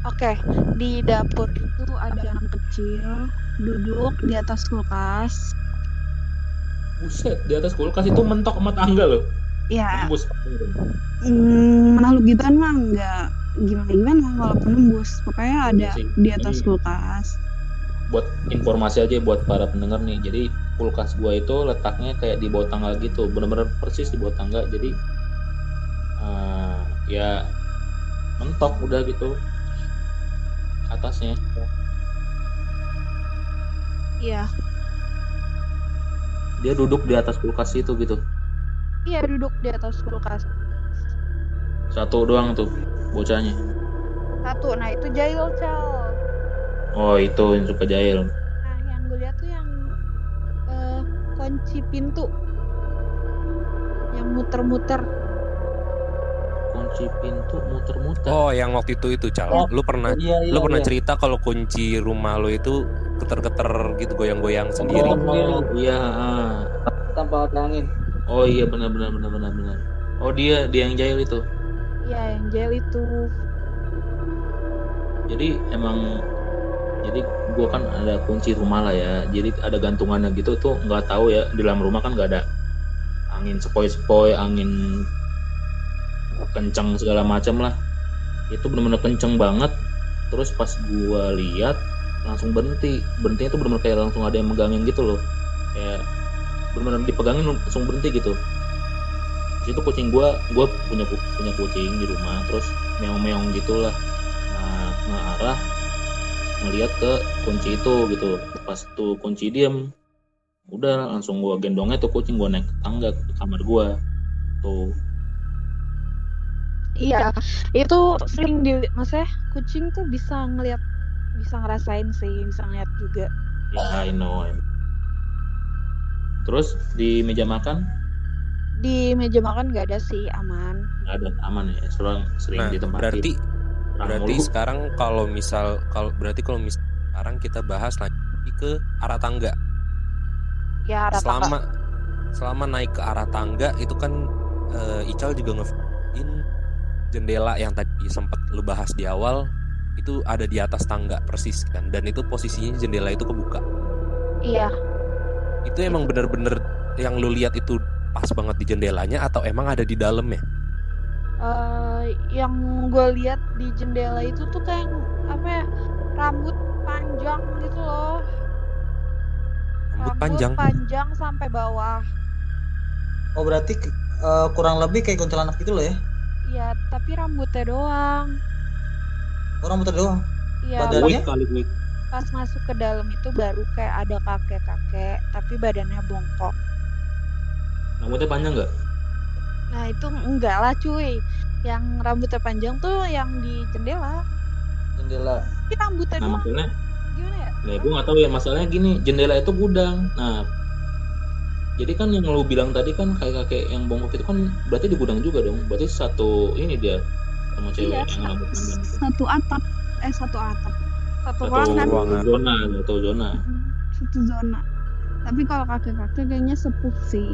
[0.08, 0.40] Oke,
[0.80, 3.28] di dapur itu ada anak kecil
[3.60, 5.52] duduk di atas kulkas.
[6.96, 9.24] Buset, di atas kulkas itu mentok sama tangga loh.
[9.68, 10.24] Ya, Tembus.
[11.20, 13.24] mm, makhluk gituan mah nggak
[13.60, 15.20] gimana-gimana walaupun nembus.
[15.20, 16.06] Pokoknya ada Iya sih.
[16.16, 17.28] di atas Ini- kulkas.
[18.10, 20.18] Buat informasi aja buat para pendengar nih.
[20.24, 20.44] Jadi
[20.80, 24.64] kulkas gua itu letaknya kayak di bawah tangga gitu, bener-bener persis di bawah tangga.
[24.64, 24.96] Jadi
[26.24, 26.80] eh,
[27.12, 27.44] ya
[28.40, 29.36] mentok udah gitu
[30.90, 31.38] atasnya.
[34.20, 34.44] Iya,
[36.60, 38.20] Dia duduk di atas kulkas itu gitu.
[39.08, 40.44] iya duduk di atas kulkas.
[41.90, 42.68] Satu doang tuh
[43.16, 43.56] bocahnya.
[44.44, 46.12] Satu, nah itu Jail Cal.
[47.00, 48.28] Oh itu yang suka jahil.
[48.28, 49.68] Nah, yang gue lihat tuh yang
[50.68, 51.02] eh,
[51.40, 52.28] kunci pintu
[54.20, 55.00] yang muter-muter.
[56.80, 58.30] Kunci pintu muter-muter.
[58.32, 59.52] oh yang waktu itu itu cal.
[59.52, 60.52] Oh, Lu pernah Iya, iya.
[60.56, 60.88] lu pernah iya.
[60.88, 62.88] cerita kalau kunci rumah lu itu
[63.20, 65.12] keter-keter gitu goyang-goyang sendiri.
[65.12, 66.00] Oh, iya.
[66.00, 66.56] ah.
[67.12, 67.86] Tanpa ada angin.
[68.30, 69.78] Oh iya benar benar benar benar benar.
[70.24, 71.40] Oh dia dia yang jahil itu.
[72.10, 73.04] Iya, yang Jail itu.
[75.30, 76.18] Jadi emang
[77.06, 77.22] jadi
[77.54, 79.14] gua kan ada kunci rumah lah ya.
[79.30, 82.42] Jadi ada gantungannya gitu tuh nggak tahu ya di dalam rumah kan nggak ada
[83.30, 85.02] angin sepoi-sepoi, angin
[86.54, 87.74] kencang segala macam lah.
[88.50, 89.70] Itu benar-benar kenceng banget.
[90.30, 91.78] Terus pas gua lihat
[92.26, 93.02] langsung berhenti.
[93.22, 95.20] Berhentinya tuh benar-benar kayak langsung ada yang megangin gitu loh.
[95.74, 96.02] Kayak
[96.74, 98.34] benar-benar dipegangin langsung berhenti gitu.
[99.66, 101.06] Di situ kucing gua, gua punya
[101.38, 102.66] punya kucing di rumah, terus
[103.02, 103.94] meong-meong gitulah.
[104.56, 105.58] Nah, ngarah
[106.66, 107.12] ngeliat ke
[107.46, 108.42] kunci itu gitu.
[108.66, 109.94] Pas tuh kunci diem,
[110.74, 113.86] udah langsung gua gendongnya tuh kucing gua naik ke tangga ke kamar gua.
[114.66, 114.94] Tuh.
[117.00, 117.32] Iya,
[117.72, 119.24] itu sering di maksudnya
[119.56, 120.82] kucing tuh bisa ngelihat
[121.40, 123.26] bisa ngerasain sih, bisa ngeliat juga.
[123.72, 124.44] Ya, I know.
[124.44, 124.64] I know.
[126.48, 127.86] Terus di meja makan
[128.80, 130.76] Di meja makan nggak ada sih, aman.
[131.04, 133.04] nggak ada aman ya, sering sering Nah, ditempatin.
[133.04, 133.32] berarti
[134.00, 134.44] Orang berarti mulu.
[134.48, 136.80] sekarang kalau misal kalau berarti kalau misal
[137.12, 138.16] sekarang kita bahas lagi
[138.60, 138.72] ke
[139.04, 139.52] arah tangga.
[140.88, 141.58] Ya, rata Selama
[142.32, 144.12] selama naik ke arah tangga itu kan
[144.72, 146.30] eh, Ical juga ngein
[147.14, 149.38] jendela yang tadi sempat lu bahas di awal
[150.00, 153.60] itu ada di atas tangga persis kan dan itu posisinya jendela itu kebuka
[154.42, 154.70] Iya,
[155.68, 156.56] itu emang bener-bener
[157.04, 157.80] yang lu lihat itu
[158.16, 160.42] pas banget di jendelanya atau emang ada di dalamnya
[161.40, 162.04] eh,
[162.40, 162.54] yang
[162.94, 164.88] gue lihat di jendela itu tuh kayak
[165.34, 165.64] apa ya
[166.20, 168.20] rambut panjang gitu loh.
[170.02, 172.02] rambut panjang panjang sampai bawah.
[173.38, 173.74] Oh berarti
[174.28, 175.94] eh, kurang lebih kayak kuntilanak gitu loh ya?
[176.50, 178.28] Iya, tapi rambutnya doang.
[179.62, 180.20] Orang muter doang.
[180.66, 181.20] Iya, Badannya?
[181.24, 181.68] Kali wig.
[182.10, 186.58] pas masuk ke dalam itu baru kayak ada kakek-kakek, tapi badannya bongkok.
[188.02, 188.70] Rambutnya panjang nggak?
[189.70, 191.22] Nah itu enggak lah cuy.
[191.62, 194.26] Yang rambutnya panjang tuh yang di jendela.
[194.98, 195.38] Jendela.
[195.46, 196.34] Tapi rambutnya Nah doang.
[196.42, 196.66] makanya,
[197.14, 197.50] Gimana ya?
[197.62, 200.10] nah gue nggak tahu ya masalahnya gini, jendela itu gudang.
[200.18, 200.42] Nah,
[201.80, 204.38] jadi kan yang lu bilang tadi kan kayak kakek yang bongkok itu kan
[204.68, 205.64] berarti di gudang juga dong.
[205.66, 207.00] Berarti satu ini dia
[207.54, 209.62] sama cewek Iya, yang rambut panjang satu atap.
[210.00, 210.74] Eh satu atap.
[211.20, 211.88] Satu Satu ruangan.
[211.88, 212.22] ruangan.
[212.22, 213.30] zona, satu zona.
[213.38, 213.62] Mm,
[213.94, 214.60] Satu zona.
[215.20, 217.30] Tapi kalau kakek-kakek kayaknya sepuh sih.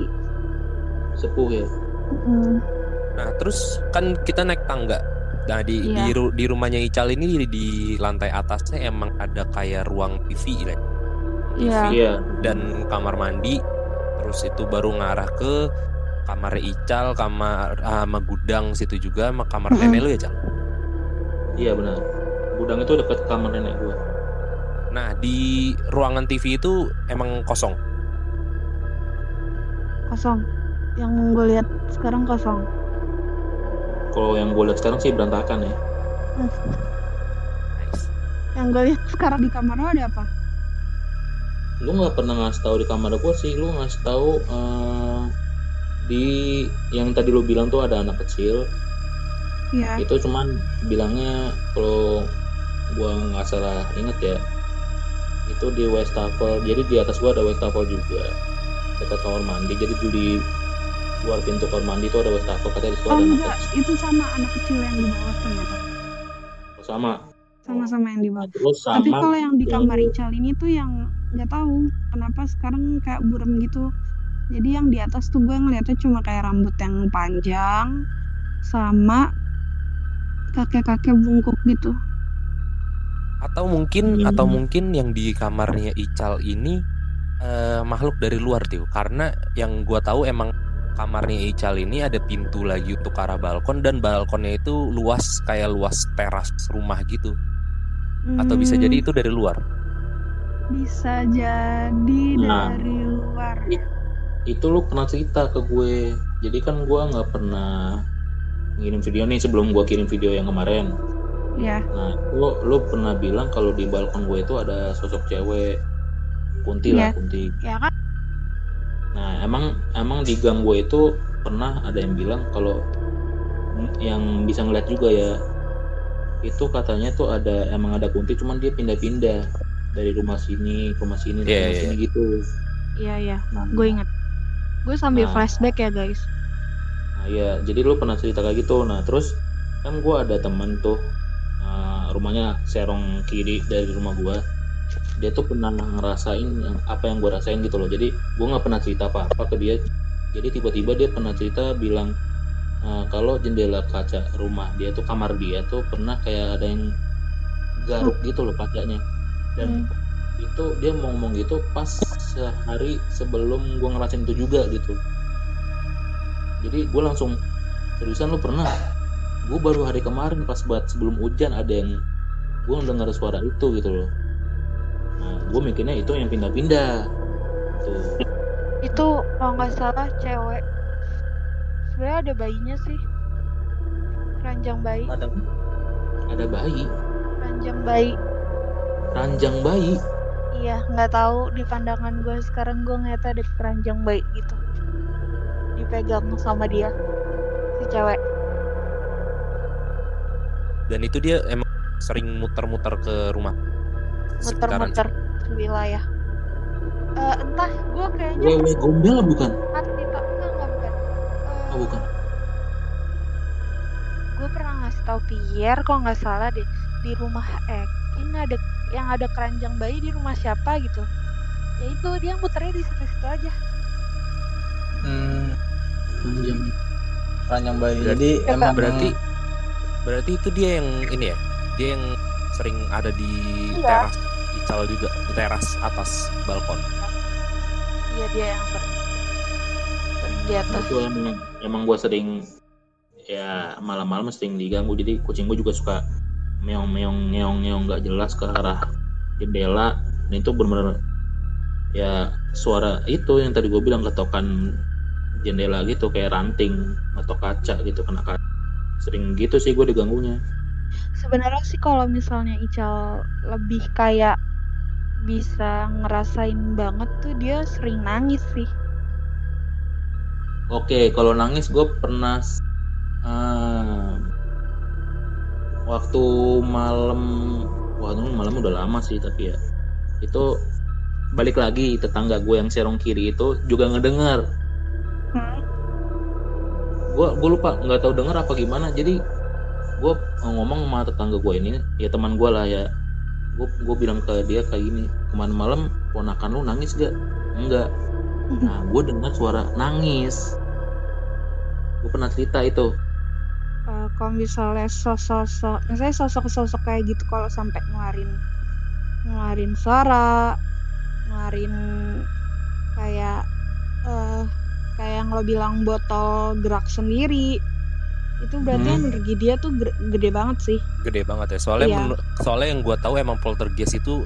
[1.15, 1.65] Sepuh ya.
[2.21, 2.61] Mm.
[3.15, 3.57] nah terus
[3.89, 4.99] kan kita naik tangga
[5.45, 6.03] nah di Iya.
[6.03, 10.43] di, ru- di rumahnya Ical ini di, di lantai atasnya emang ada kayak ruang TV
[10.61, 10.77] ya
[11.55, 11.81] Iya.
[11.89, 12.11] Iya.
[12.41, 13.57] dan kamar mandi
[14.25, 15.69] terus itu baru ngarah ke
[16.25, 19.85] kamar Ical kamar ah, sama gudang situ juga sama kamar Mm-mm.
[19.85, 20.35] nenek lu ya Cal
[21.55, 21.95] Iya benar.
[22.59, 23.95] Gudang itu dekat kamar nenek gue.
[24.91, 27.75] nah di ruangan TV itu emang kosong
[30.07, 30.39] Kosong.
[30.95, 32.63] Yang gue lihat sekarang kosong.
[34.11, 35.75] Kalau yang gue lihat sekarang sih berantakan ya.
[37.75, 38.07] nice.
[38.55, 40.23] Yang gue lihat sekarang di kamar lo ada apa?
[41.83, 43.55] Lu nggak pernah ngasih tahu di kamar gue sih.
[43.59, 45.21] Lu ngasih tahu eh,
[46.05, 46.25] di
[46.93, 48.63] yang tadi lu bilang tuh ada anak kecil.
[49.73, 49.99] Iya.
[49.99, 52.23] Itu cuman bilangnya kalau
[52.95, 54.37] gua nggak salah inget ya.
[55.51, 56.61] Itu di wastafel.
[56.63, 58.23] Jadi di atas gua ada wastafel juga.
[59.01, 59.73] Dekat kamar mandi.
[59.75, 60.27] Jadi di
[61.25, 62.69] luar pintu kamar mandi itu ada wastafel.
[62.71, 63.81] Katanya di situ Oh ada anak enggak, kecil.
[63.81, 65.77] itu sama anak kecil yang di bawah ternyata.
[66.85, 67.13] Sama.
[67.65, 68.47] Sama-sama yang di bawah.
[68.53, 68.95] Terus sama.
[69.01, 70.91] Tapi kalau yang di kamar Ical ini tuh yang
[71.35, 73.91] nggak tahu kenapa sekarang kayak burem gitu.
[74.53, 77.87] Jadi yang di atas tuh gue ngeliatnya cuma kayak rambut yang panjang
[78.61, 79.33] sama
[80.55, 81.91] kakek-kakek bungkuk gitu.
[83.45, 84.25] atau mungkin Hmm.
[84.25, 86.81] atau mungkin yang di kamarnya Ical ini
[87.43, 90.49] eh, makhluk dari luar tuh karena yang gua tahu emang
[90.95, 95.69] kamarnya Ical ini ada pintu lagi untuk ke arah balkon dan balkonnya itu luas kayak
[95.75, 97.35] luas teras rumah gitu
[98.35, 99.55] atau bisa Hmm, jadi itu dari luar
[100.67, 102.73] bisa jadi Nah.
[102.73, 103.57] dari luar.
[104.45, 108.05] itu lu pernah cerita ke gue jadi kan gue nggak pernah
[108.77, 110.93] ngirim video nih sebelum gue kirim video yang kemarin
[111.55, 115.79] Ya, nah lu lu pernah bilang kalau di balkon gue itu ada sosok cewek
[116.61, 116.99] kunti Iya.
[116.99, 117.93] lah kunti ya kan?
[119.15, 119.63] nah emang
[119.95, 122.83] emang di gang gue itu pernah ada yang bilang kalau
[123.97, 125.31] yang bisa ngeliat juga ya
[126.43, 129.47] itu katanya tuh ada emang ada kunti cuman dia pindah-pindah
[129.97, 131.81] dari rumah sini ke rumah sini ke Iya, rumah iya.
[131.83, 132.25] sini gitu
[132.95, 134.07] Iya iya, nah, gue inget.
[134.85, 135.33] Gue sambil Nah.
[135.33, 136.21] flashback ya guys.
[137.17, 138.83] Nah iya, jadi lu pernah cerita kayak gitu.
[138.89, 139.27] Nah terus
[139.83, 140.97] kan gua ada temen tuh
[141.61, 144.37] uh, rumahnya serong kiri dari rumah gua.
[145.21, 147.89] Dia tuh pernah ngerasain yang apa yang gua rasain gitu loh.
[147.89, 149.75] Jadi gua nggak pernah cerita apa-apa ke dia.
[150.35, 152.09] Jadi tiba-tiba dia pernah cerita bilang
[152.83, 156.83] uh, kalau jendela kaca rumah dia tuh kamar dia tuh pernah kayak ada yang
[157.87, 158.99] garuk gitu loh kacanya.
[159.55, 159.87] Dan
[160.39, 161.87] itu dia mau ngomong gitu pas
[162.35, 164.95] sehari sebelum gua ngerasain itu juga gitu.
[166.65, 167.37] Jadi gue langsung
[168.01, 168.65] seriusan lu pernah?
[169.45, 172.01] Gue baru hari kemarin pas buat sebelum hujan ada yang
[172.65, 174.09] gue dengar suara itu gitu loh.
[175.21, 177.05] Nah gue mikirnya itu yang pindah-pindah.
[177.85, 178.17] Tuh
[178.81, 180.65] Itu kalau nggak salah cewek.
[181.93, 182.99] Sebenarnya ada bayinya sih.
[184.41, 185.25] Ranjang bayi, Ada
[186.33, 186.83] ada bayi.
[187.41, 188.11] Ranjang bayi.
[189.15, 189.95] Ranjang bayi
[190.55, 194.55] Iya, nggak tahu di pandangan gue sekarang gue ngeliatnya ada keranjang bayi gitu.
[195.75, 196.95] Dipegang sama dia,
[197.79, 198.19] si cewek.
[200.85, 201.65] dan itu dia emang
[201.97, 203.57] sering muter-muter ke rumah
[204.45, 205.09] Muter-muter
[205.41, 206.03] ke wilayah.
[207.15, 210.93] Eh, entah, gue kayaknya wewe gombel bukan mati tak enggak enggak bukan.
[210.93, 212.01] Eh, oh bukan
[214.35, 216.67] gue pernah ngasih tahu Pierre kalau nggak salah deh
[217.07, 218.59] di rumah Ekin ada
[218.95, 221.03] yang ada keranjang bayi di rumah siapa gitu.
[221.77, 223.51] Ya itu dia muternya di situ-situ aja.
[225.03, 225.51] Hmm,
[226.23, 226.59] Panjang.
[227.45, 227.95] ranjang bayi.
[227.99, 229.09] Berarti- Jadi Ya, emang berarti
[230.01, 231.37] berarti itu dia yang ini ya?
[231.75, 232.03] Dia yang
[232.55, 233.31] sering ada di
[233.75, 234.07] Iya.
[234.07, 234.15] teras
[234.55, 236.11] Ical juga di teras atas
[236.43, 236.79] balkon.
[238.15, 238.93] Iya dia yang sering.
[240.15, 240.81] Sering di atas.
[240.81, 241.27] itu emang
[241.59, 242.27] emang gue sering
[243.27, 244.95] ya malam-malam sering diganggu.
[244.95, 245.95] Jadi kucing gue juga suka
[246.65, 248.79] meong meong meong meong nggak jelas ke arah
[249.39, 249.87] jendela.
[250.29, 250.95] Dan itu benar-benar
[251.99, 252.11] ya
[252.63, 254.47] suara itu yang tadi gue bilang ketokan
[255.45, 256.75] jendela gitu kayak ranting
[257.19, 258.43] atau kaca gitu kena kaca.
[259.03, 260.35] Sering gitu sih gue diganggunya.
[261.21, 262.95] Sebenarnya sih kalau misalnya Ical
[263.51, 264.35] lebih kayak
[265.29, 265.63] bisa
[265.99, 268.67] ngerasain banget tuh dia sering nangis sih.
[270.77, 272.35] Oke, kalau nangis gue pernah
[273.25, 274.13] eh,
[275.85, 276.23] waktu
[276.65, 277.21] malam,
[278.01, 279.57] wah malam udah lama sih tapi ya
[280.21, 280.57] itu
[281.35, 284.47] balik lagi tetangga gue yang serong kiri itu juga ngedengar.
[285.35, 285.59] Hmm.
[287.15, 288.89] Gue gue lupa nggak tahu dengar apa gimana.
[288.95, 289.19] Jadi
[289.99, 292.87] gue ngomong sama tetangga gue ini, ya teman gue lah ya.
[293.59, 297.15] Gue gue bilang ke dia kayak gini, kemarin malam ponakan lu nangis gak?
[297.55, 297.87] Enggak.
[298.59, 300.55] Nah, gue dengar suara nangis.
[302.03, 302.91] Gue pernah cerita itu.
[303.89, 308.29] Eh, kalau misalnya sosok-sosok, misalnya sosok-sosok kayak gitu kalau sampai ngeluarin
[309.23, 310.15] ngeluarin suara,
[311.25, 311.73] ngeluarin
[312.95, 313.35] kayak
[314.07, 314.43] eh
[314.95, 316.29] kayak yang lo bilang botol
[316.63, 317.35] gerak sendiri,
[318.43, 318.97] itu berarti Hmm.
[318.97, 319.71] energi dia tuh
[320.13, 320.79] gede, banget sih.
[321.05, 322.15] gede banget ya soalnya Iya.
[322.43, 324.23] soalnya yang gue tahu emang poltergeist itu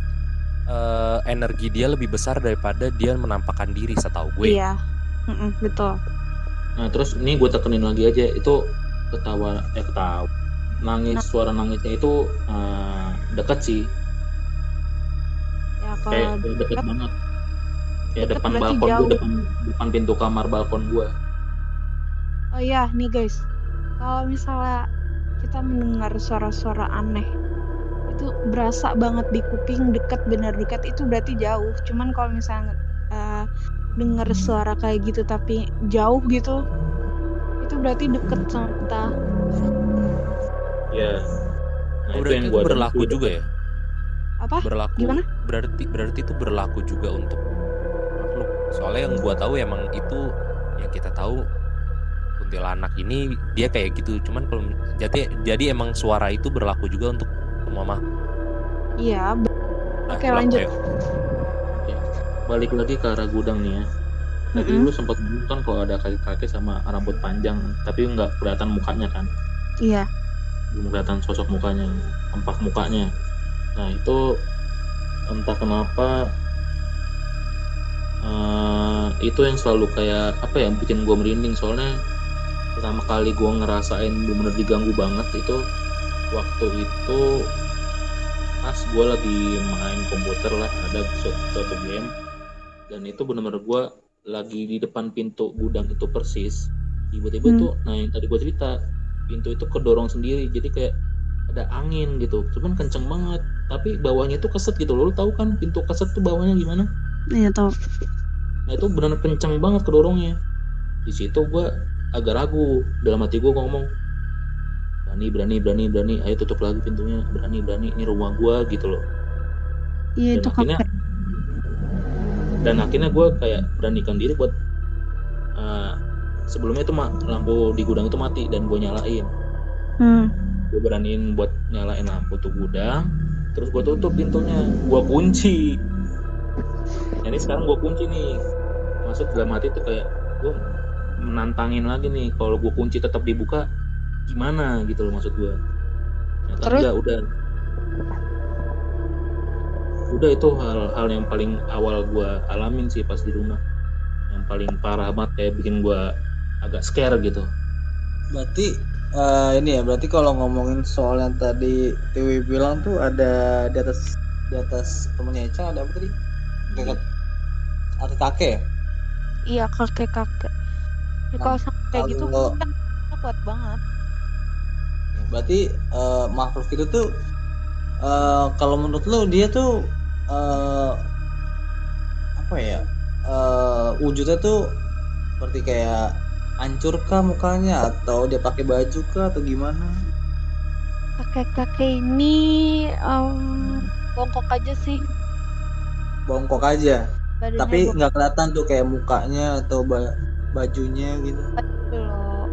[0.69, 4.65] eh, energi dia lebih besar daripada dia menampakkan diri setahu gue Iya,
[5.27, 5.93] Mm-mm, betul.
[6.77, 8.53] Nah, terus ini gue tekenin lagi aja itu
[9.11, 10.27] ketawa eh ketawa.
[10.87, 12.11] Nangis suara nangisnya itu
[12.51, 13.81] eh, deket sih,
[15.83, 17.11] Ya kalau kayak deket deket- banget.
[18.15, 19.09] Deket depan balkon gue, jauh.
[19.13, 19.31] depan
[19.69, 21.07] depan pintu kamar balkon gue.
[22.53, 23.35] Oh iya, nih guys.
[23.97, 24.73] Kalau misalnya
[25.41, 27.27] kita mendengar suara-suara aneh,
[28.11, 31.73] itu berasa banget di kuping deket bener deket itu berarti jauh.
[31.87, 32.71] Cuman kalau misalnya
[33.13, 33.37] eh,
[33.99, 35.53] denger suara kayak gitu tapi
[35.95, 36.51] jauh gitu,
[37.69, 39.03] itu berarti deket sama kita.
[40.89, 41.21] Ya.
[42.09, 43.43] Nah, berarti itu gua berlaku juga ya
[44.41, 44.57] Apa?
[44.65, 45.21] berlaku Gimana?
[45.45, 47.37] berarti berarti itu berlaku juga untuk
[48.17, 50.19] makhluk soalnya yang gua tahu emang itu
[50.81, 51.45] yang kita tahu
[52.41, 54.65] kuntilanak ini dia kayak gitu cuman kalau
[54.97, 57.29] jadi jadi emang suara itu berlaku juga untuk
[57.69, 58.17] semua makhluk
[58.99, 59.31] Iya.
[59.31, 60.59] Nah, Oke, lanjut.
[61.87, 61.97] ya.
[62.51, 63.83] Balik lagi ke arah gudang nih ya.
[64.55, 64.83] Tadi Mm-mm.
[64.83, 65.17] lu sempat
[65.49, 69.25] kan kalau ada kakek-kakek sama rambut panjang, tapi nggak kelihatan mukanya kan?
[69.79, 70.07] Iya.
[70.69, 71.85] belum kelihatan sosok mukanya
[72.35, 73.09] empat mukanya
[73.77, 74.17] nah itu
[75.29, 76.09] entah kenapa
[78.23, 82.05] eh, itu yang selalu kayak apa ya bikin gue merinding soalnya
[82.77, 85.57] pertama kali gue ngerasain bener-bener diganggu banget itu
[86.35, 87.19] waktu itu
[88.61, 92.07] pas gue lagi main komputer lah ada suatu, suatu game
[92.91, 93.81] dan itu bener-bener gue
[94.35, 96.55] lagi di depan pintu gudang itu persis
[97.11, 97.59] tiba-tiba Hmm.
[97.59, 98.65] tuh nah yang tadi gue cerita
[99.29, 100.93] pintu itu kedorong sendiri jadi kayak
[101.49, 105.79] ada angin gitu cuman kenceng banget tapi bawahnya itu keset gitu lo tahu kan pintu
[105.87, 106.83] keset tuh bawahnya gimana
[107.31, 107.71] Iya tau.
[108.65, 110.31] nah itu benar kenceng banget kedorongnya
[111.07, 111.63] di situ gue
[112.17, 112.59] agak ragu
[113.05, 113.85] dalam hati gue ngomong
[115.05, 119.03] berani berani berani berani ayo tutup lagi pintunya berani berani ini rumah gue gitu loh
[120.19, 120.77] Iya itu akhirnya.
[122.63, 124.51] Dan akhirnya gue kayak beranikan diri buat
[125.55, 125.93] eh,
[126.49, 126.93] sebelumnya itu
[127.25, 129.25] lampu di gudang itu mati dan gue nyalain.
[129.99, 130.31] Hmm.
[130.69, 133.09] gue beraniin buat nyalain lampu tuh gudang
[133.57, 135.75] terus gue tutup pintunya gue kunci.
[137.25, 138.37] Jadi sekarang gue kunci nih.
[139.09, 140.05] Maksud dalam hati tuh kayak
[140.45, 140.53] gue
[141.19, 143.67] menantangin lagi nih kalau gue kunci tetap dibuka
[144.29, 145.53] gimana gitu loh maksud gue
[146.63, 146.79] Terus?
[146.81, 147.19] enggak, udah
[150.15, 153.59] udah itu hal-hal yang paling awal gue alamin sih pas di rumah
[154.33, 155.99] yang paling parah banget kayak bikin gue
[156.65, 157.41] agak scare gitu
[158.33, 158.61] Berarti
[159.17, 161.67] eh, ini ya, berarti kalau ngomongin soal yang tadi
[162.13, 163.23] Tiwi bilang tuh ada
[163.73, 163.99] di atas
[164.49, 166.09] di atas temennya Ica ada apa tadi?
[166.75, 166.99] Kakek
[168.03, 168.59] ada kakek ya?
[169.49, 170.51] Iya kakek-kakek.
[171.33, 172.23] Ya, Nah, kalau sampai kayak gitu
[172.59, 172.69] kan
[173.21, 173.79] kuat banget.
[175.31, 175.55] Berarti
[175.97, 177.05] eh, makhluk itu tuh
[178.03, 179.67] eh, kalau menurut lo dia tuh
[180.29, 181.09] eh,
[182.41, 182.79] apa ya?
[183.27, 184.57] eh, wujudnya tuh
[185.33, 186.01] seperti kayak
[186.59, 189.85] hancur kah mukanya atau dia pakai baju kah atau gimana?
[191.17, 192.35] Kakek-kakek ini
[193.11, 193.29] em,
[194.13, 194.99] bongkok aja sih.
[196.27, 196.97] Bongkok aja.
[197.41, 200.15] Badannya Tapi nggak kelihatan tuh kayak mukanya atau ba-
[200.55, 201.41] bajunya gitu
[201.89, 202.49] belum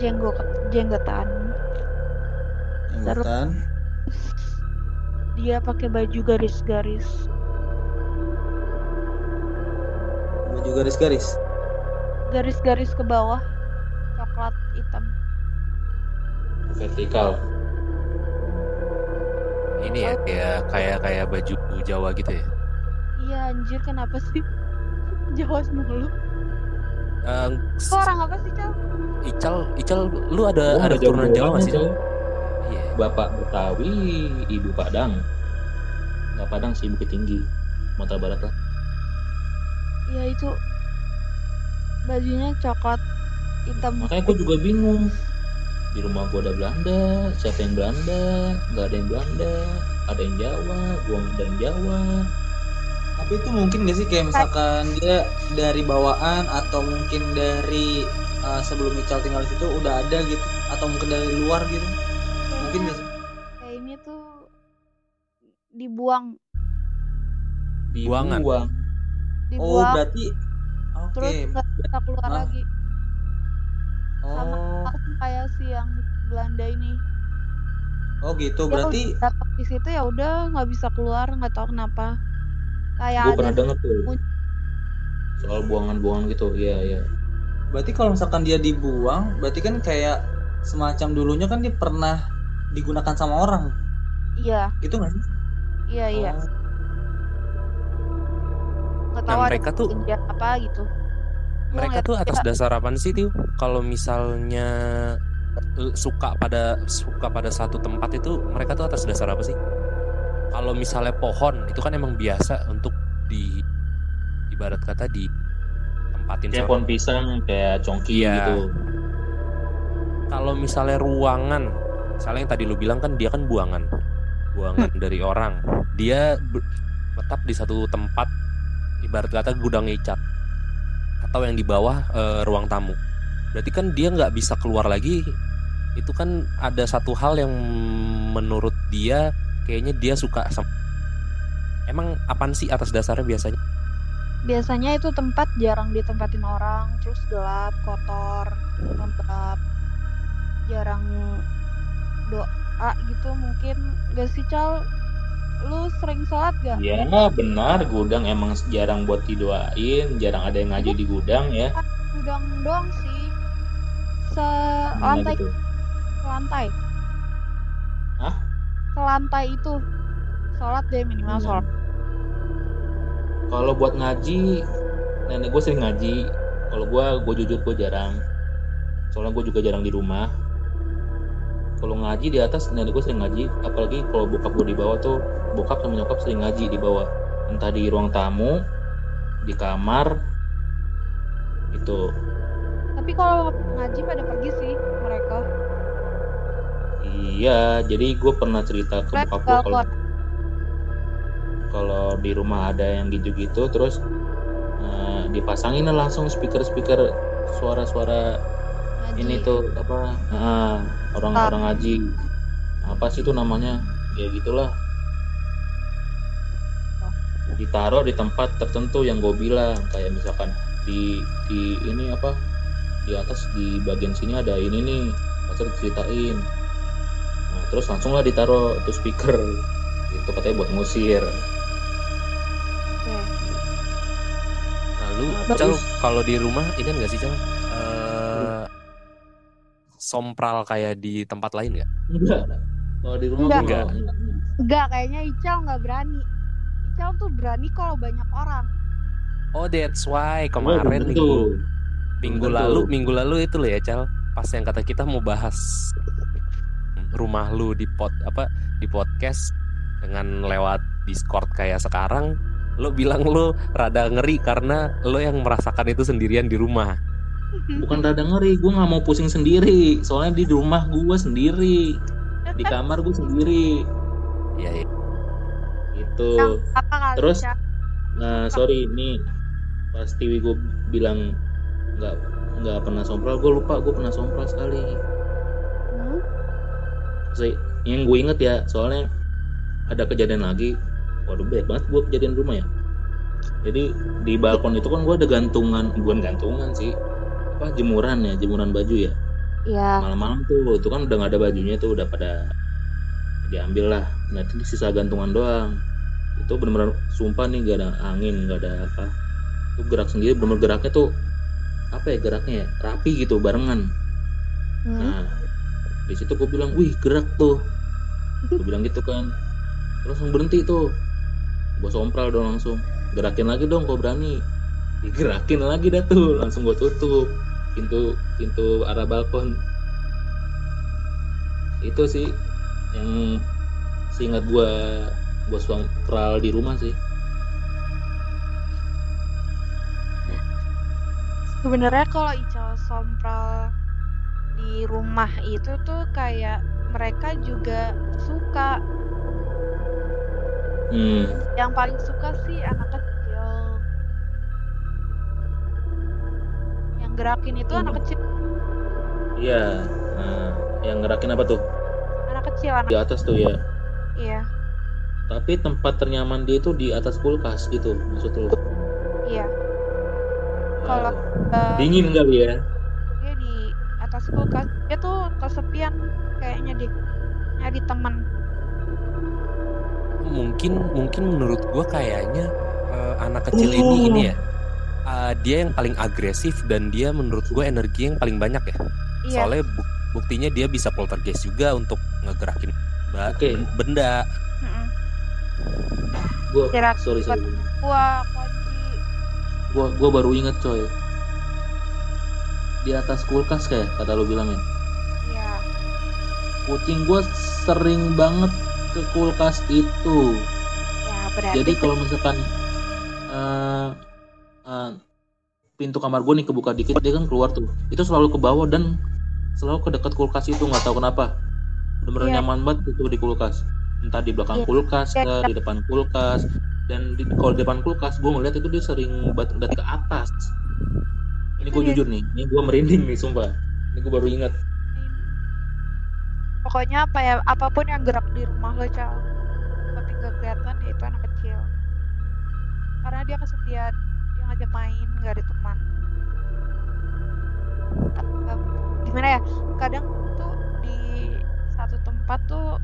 [0.00, 0.36] jenggot
[0.72, 1.28] jenggotan
[2.90, 3.48] jenggotan
[5.34, 7.06] dia pakai baju garis-garis
[10.54, 11.26] baju garis-garis
[12.30, 13.42] garis-garis ke bawah
[14.16, 15.04] coklat hitam
[16.74, 17.38] vertikal
[19.84, 21.54] Ini ya kayak kayak kayak baju
[21.84, 22.44] Jawa gitu ya.
[23.20, 24.40] iya anjir kenapa sih
[25.36, 26.08] Jawa mulu
[27.24, 27.48] Eh,
[27.80, 28.72] Kok orang apa sih Cal?
[29.24, 31.72] Ical, Ical, lu ada Gua ada keturunan Jawa nggak sih?
[31.72, 31.88] banget, Cal?
[31.88, 32.13] Iya.
[32.96, 35.18] Bapak Betawi ibu Padang.
[36.38, 37.42] Nggak Padang sih Bukit Tinggi
[37.94, 38.54] Sumatera Barat lah.
[40.14, 40.50] Ya itu
[42.04, 43.00] bajunya coklat
[43.66, 43.92] hitam.
[44.02, 45.10] Makanya gue juga bingung.
[45.94, 48.22] Di rumah gue ada Belanda siapa yang Belanda?
[48.74, 49.54] Nggak ada yang Belanda
[50.04, 52.02] ada yang Jawa gue nggak ada yang Jawa.
[53.14, 55.22] Tapi itu mungkin gak sih kayak misalkan dia
[55.54, 58.02] dari bawaan atau mungkin dari
[58.42, 61.86] uh, sebelum Ical tinggal di situ udah ada gitu atau mungkin dari luar gitu
[62.74, 63.08] mungkin gak sih?
[63.62, 64.22] Kayak ini tuh
[65.78, 66.24] dibuang.
[67.94, 68.40] Buangan.
[68.42, 68.66] dibuang.
[69.62, 70.24] Oh berarti
[70.98, 71.14] oke.
[71.14, 72.34] Terus nggak bisa keluar Ah.
[72.42, 72.62] lagi.
[74.26, 74.90] Sama oh.
[75.22, 75.86] kayak si yang
[76.26, 76.92] Belanda ini.
[78.26, 78.66] Oh gitu.
[78.66, 79.14] Berarti
[79.54, 82.18] di situ ya udah nggak bisa keluar nggak tahu kenapa.
[82.98, 84.18] Kayak gue ada pernah denger tuh.
[85.46, 87.00] soal buangan-buangan gitu iya iya.
[87.70, 90.26] Berarti kalau misalkan dia dibuang berarti kan kayak
[90.66, 92.33] semacam dulunya kan dia pernah
[92.74, 93.64] digunakan sama orang
[94.36, 95.22] iya gitu nggak sih
[95.90, 96.42] iya iya Oh.
[99.12, 99.90] nggak Nah, tahu mereka tuh-
[100.26, 100.82] apa gitu
[101.70, 103.30] Mereka tuh atas dasar apa sih tuh?
[103.56, 104.66] Kalau misalnya
[105.74, 109.54] eh, suka pada suka pada satu tempat itu mereka tuh atas dasar apa sih?
[110.50, 112.94] Kalau misalnya pohon itu kan emang biasa untuk
[113.26, 113.58] di
[114.50, 115.26] ibarat kata di
[116.12, 118.34] tempatin kayak sama- pohon pisang kayak congki Iya.
[118.36, 118.56] gitu
[120.28, 121.74] kalau misalnya ruangan
[122.16, 123.82] misalnya yang tadi lu bilang kan dia kan buangan.
[124.54, 125.60] Buangan dari orang.
[125.98, 126.38] Dia
[127.14, 128.26] tetap di satu tempat
[129.02, 130.18] ibarat kata gudang icat.
[131.26, 132.94] Atau yang di bawah eh, ruang tamu.
[133.54, 135.22] Berarti kan dia nggak bisa keluar lagi.
[135.94, 137.52] Itu kan ada satu hal yang
[138.34, 139.30] menurut dia
[139.66, 140.84] kayaknya dia suka sama
[141.88, 143.60] emang apaan sih atas dasarnya biasanya?
[144.44, 146.92] Biasanya itu tempat jarang ditempatin orang.
[147.00, 149.58] Terus gelap kotor lembab.
[150.68, 151.04] Jarang
[152.30, 153.76] doa gitu mungkin.
[154.14, 154.84] Gak sih cal?
[155.64, 157.84] Lu sering sholat gak ya benar.
[157.88, 160.20] Gudang emang jarang buat didoain.
[160.20, 161.72] Jarang ada yang ngaji di gudang ya.
[162.12, 163.22] Gudang doang sih.
[164.34, 164.48] Se
[165.00, 165.34] lantai.
[165.38, 165.48] gitu?
[166.24, 166.66] lantai.
[168.18, 168.34] Hah?
[168.94, 169.74] ke lantai itu.
[170.58, 171.44] Sholat deh minimal Hmm.
[171.44, 171.66] sholat.
[173.50, 174.64] Kalau buat ngaji
[175.30, 176.26] nenek gue sering ngaji.
[176.70, 178.18] Kalau gue gue jujur gue jarang.
[179.14, 180.26] Soalnya gue juga jarang di rumah
[181.84, 183.44] kalau ngaji di atas nenek gue sering ngaji.
[183.60, 185.20] Apalagi kalau bokap gue di bawah tuh
[185.52, 187.04] bokap sama nyokap sering ngaji di bawah.
[187.52, 188.64] Entah di ruang tamu
[189.44, 190.16] di kamar
[191.76, 192.08] itu
[192.94, 194.72] tapi kalau ngaji pada pergi sih
[195.04, 195.38] mereka.
[197.04, 199.82] Iya jadi gue pernah cerita ke Mereka bokap gue kalau
[201.68, 204.00] kalau di rumah ada yang gitu-gitu terus
[204.80, 207.12] eh, dipasangin langsung speaker-speaker
[207.60, 208.53] suara-suara.
[209.18, 210.14] Ini tuh apa
[211.14, 211.94] orang-orang ngaji
[212.84, 213.80] apa sih itu namanya?
[214.18, 214.70] Ya gitulah.
[217.54, 219.78] Ditaruh di tempat tertentu yang gue bilang.
[219.94, 220.50] Kayak misalkan
[220.84, 222.34] di di ini apa?
[223.08, 225.04] Di atas di bagian sini ada ini nih.
[225.48, 226.40] Pasal diceritain
[227.54, 229.38] nah, terus langsung lah ditaruh itu speaker.
[230.12, 231.22] Itu katanya buat ngusir.
[234.98, 235.26] Lalu.
[235.54, 237.30] Cal, kalau di rumah ini enggak sih, Cal?
[240.14, 241.90] Sompral kayak di tempat lain nggak?
[242.14, 242.42] enggak
[243.02, 243.60] kalau di rumah Enggak.
[243.66, 243.84] Enggak.
[244.62, 244.84] enggak.
[244.94, 246.20] Kayaknya Ical nggak berani.
[246.94, 248.64] Ical tuh berani kalau banyak orang.
[249.58, 251.10] Oh, that's why Gua kemarin tentu.
[251.10, 251.30] minggu
[252.22, 254.06] minggu lalu minggu lalu itu loh ya, Cal.
[254.32, 255.58] Pas yang kata kita mau bahas
[257.14, 259.54] rumah lu di pod apa di podcast
[260.02, 262.34] dengan lewat Discord kayak sekarang,
[262.80, 266.96] lo bilang lo rada ngeri karena lo yang merasakan itu sendirian di rumah.
[267.80, 270.02] Bukan rada ngeri gue nggak mau pusing sendiri.
[270.04, 271.96] Soalnya di rumah gue sendiri
[272.54, 273.66] di kamar gue sendiri.
[274.60, 274.86] Iya, iya.
[275.94, 276.30] itu
[277.18, 277.38] Terus?
[278.18, 279.18] Nah sorry ini
[279.94, 280.54] pas Tiwi gue
[280.90, 281.34] bilang
[281.98, 282.14] nggak
[282.62, 284.82] nggak pernah sompral gue lupa gue pernah sompral sekali.
[285.94, 286.20] Hmm?
[287.84, 289.10] Yang gue inget ya soalnya
[289.90, 290.78] ada kejadian lagi.
[291.24, 292.66] Waduh banyak banget gue kejadian di rumah ya.
[293.64, 293.92] Jadi
[294.24, 296.96] di balkon itu kan gue ada gantungan bukan gantungan sih
[297.64, 299.12] apa jemuran ya jemuran baju ya?
[299.64, 300.04] Iya.
[300.04, 302.52] malam-malam tuh itu kan udah nggak ada bajunya tuh udah pada
[303.48, 304.04] diambil lah.
[304.36, 305.80] Nah itu sisa gantungan doang.
[306.44, 309.08] Itu benar-benar sumpah nih gak ada angin gak ada apa.
[309.72, 311.08] Itu gerak sendiri benar geraknya tuh
[311.96, 312.66] apa ya geraknya ya?
[312.84, 313.88] Rapi gitu barengan.
[314.84, 315.00] Hmm.
[315.00, 315.24] nah
[316.04, 317.64] di situ gue bilang wih gerak tuh.
[318.52, 319.32] Gue bilang gitu kan.
[320.04, 320.92] Terus langsung berhenti tuh.
[321.80, 322.76] Gue sompral dong langsung.
[323.16, 324.44] Gerakin lagi dong kau berani.
[325.00, 327.43] Digerakin lagi dah tuh langsung gue tutup
[327.74, 329.58] pintu pintu arah balkon
[331.84, 332.26] itu sih
[332.96, 333.42] yang
[334.14, 334.70] seingat gue
[335.50, 336.94] gue sompral di rumah sih
[341.64, 343.72] Sebenarnya kalau Ical sompral
[344.60, 346.60] di rumah itu tuh kayak
[346.92, 348.84] mereka juga suka.
[350.92, 351.24] hmm
[351.56, 353.13] Yang paling suka sih anak kecil.
[357.14, 358.18] Gerakin itu anak kecil,
[359.38, 359.82] iya
[360.14, 360.50] nah,
[360.82, 361.60] yang ngerakin apa tuh
[362.30, 363.54] anak kecil, anak di atas tuh ya
[364.14, 364.40] iya,
[365.30, 368.50] tapi tempat ternyaman dia itu di atas kulkas gitu maksud lu
[369.26, 369.46] iya.
[370.84, 371.16] Kalau
[371.48, 371.48] Wow.
[371.56, 372.60] eh, dingin kali ya
[373.24, 373.54] dia di
[374.04, 375.94] atas kulkas, dia tuh kesepian
[376.36, 376.86] kayaknya di
[377.56, 378.20] nyari teman.
[380.24, 382.50] mungkin mungkin menurut gua kayaknya
[382.90, 384.34] eh, anak kecil ini ini ya
[385.04, 388.76] eh, dia yang paling agresif dan dia menurut gue energi yang paling banyak ya
[389.24, 389.38] Iya.
[389.38, 392.70] soalnya bu- buktinya dia bisa poltergeist juga untuk ngegerakin
[393.10, 393.56] ba- Oke.
[393.74, 394.22] benda
[394.60, 394.86] Mm-mm.
[396.50, 397.56] gua sorry sorry kunci.
[399.72, 400.84] gua gua baru inget coy
[402.82, 404.60] di atas kulkas kayak kata lu bilang ya
[405.26, 405.50] Iya.
[406.64, 407.24] kucing gua
[407.64, 408.52] sering banget
[408.92, 410.36] ke kulkas itu
[411.02, 412.36] Ya, berarti jadi kalau misalkan
[413.26, 413.88] eh,
[414.64, 414.90] eh,
[415.74, 417.66] pintu kamar gue nih kebuka dikit dia kan keluar tuh.
[417.90, 418.98] Itu selalu ke bawah dan
[419.58, 421.34] selalu ke dekat kulkas itu nggak tahu kenapa.
[422.02, 422.34] Bener-bener Iya.
[422.40, 423.64] nyaman banget itu di kulkas.
[424.04, 424.66] Entah di belakang Iya.
[424.68, 425.46] kulkas ke iya.
[425.46, 426.46] di depan kulkas.
[426.84, 430.28] Dan di, kalau di depan kulkas gue ngeliat itu dia sering bat ke atas.
[431.58, 431.88] Ini gue Iya.
[431.96, 433.50] jujur nih ini gue merinding nih sumpah.
[433.94, 434.52] Ini gue baru ingat.
[436.64, 439.20] Pokoknya apa ya apa pun yang gerak di rumah lo cal
[439.94, 441.58] tapi gak kelihatan ya itu anak kecil.
[443.04, 444.13] Karena dia kesepian dia
[444.48, 445.76] ngajak main gak ada teman.
[448.50, 448.60] Em,
[449.08, 449.40] gimana ya
[449.80, 450.04] kadang
[450.36, 450.52] tuh
[450.84, 450.98] di
[451.74, 452.78] satu tempat tuh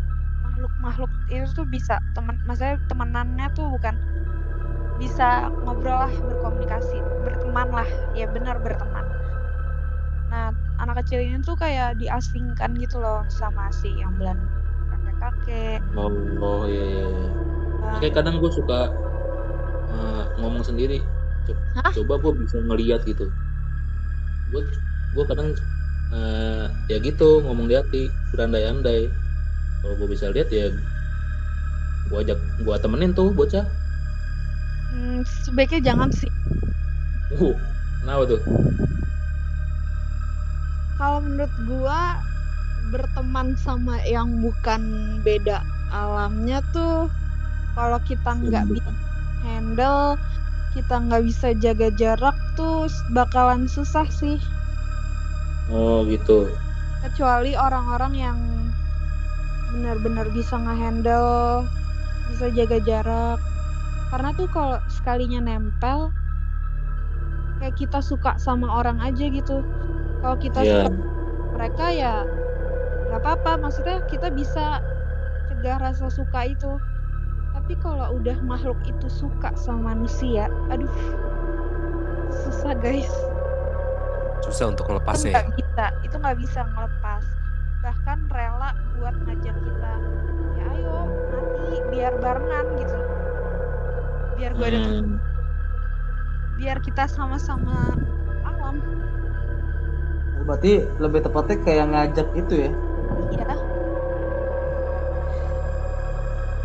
[0.44, 3.94] makhluk-makhluk itu tuh bisa teman maksudnya temenannya tuh bukan
[5.00, 7.88] bisa ngobrol lah berkomunikasi berteman lah.
[8.12, 9.04] Ya benar berteman.
[10.28, 14.60] Nah anak kecil ini tuh kayak diasingkan gitu loh sama si yang Belanda
[15.20, 15.80] kakek-kakek.
[15.96, 17.28] Oh, oh iya iya iya.
[17.80, 18.80] Nah, Makanya kadang gue suka
[19.90, 21.00] eh, ngomong sendiri.
[21.50, 21.94] Co- Hah?
[21.94, 23.24] Coba gue bisa ngeliat gitu.
[24.50, 24.60] Gue
[25.14, 25.48] gue kadang
[26.14, 27.98] eh, ya gitu ngomong di hati,
[28.32, 29.00] berandai-andai.
[29.80, 30.64] Kalau gue bisa lihat ya
[32.08, 33.64] gue ajak gue temenin tuh bocah.
[34.88, 36.30] hmm, sebaiknya jangan sih
[37.30, 37.54] Uh,
[38.00, 38.40] kenapa tuh?
[40.96, 41.98] kalau menurut gua
[42.92, 44.82] berteman sama yang bukan
[45.26, 45.52] beda
[45.96, 46.90] alamnya tuh
[47.74, 48.90] kalau kita nggak bisa
[49.44, 50.00] handle
[50.70, 54.38] kita nggak bisa jaga jarak tuh bakalan susah sih.
[55.70, 56.50] Oh gitu.
[57.00, 58.38] kecuali orang-orang yang
[59.72, 61.64] benar-benar bisa ngehandle
[62.28, 63.38] bisa jaga jarak.
[64.12, 66.12] Karena tuh kalau sekalinya nempel
[67.56, 69.64] kayak kita suka sama orang aja gitu.
[70.20, 70.84] Kalau kita Iya.
[70.84, 70.88] suka
[71.56, 72.14] mereka ya
[73.08, 73.52] nggak apa-apa.
[73.64, 74.84] Maksudnya kita bisa
[75.48, 76.76] cegah rasa suka itu
[77.70, 80.90] tapi kalau udah makhluk itu suka sama manusia aduh
[82.34, 83.14] susah guys.
[84.42, 85.34] Susah untuk itu melepasnya ya.
[85.38, 87.24] nggak bisa itu nggak bisa ngelepas
[87.78, 89.92] bahkan rela buat ngajak kita
[90.58, 90.98] ya ayo
[91.30, 92.98] mati biar barengan gitu.
[94.34, 95.22] Biar gue ada Hmm,
[96.58, 97.94] biar kita sama-sama
[98.50, 98.82] alam.
[100.42, 102.74] Berarti lebih tepatnya kayak ngajak itu ya.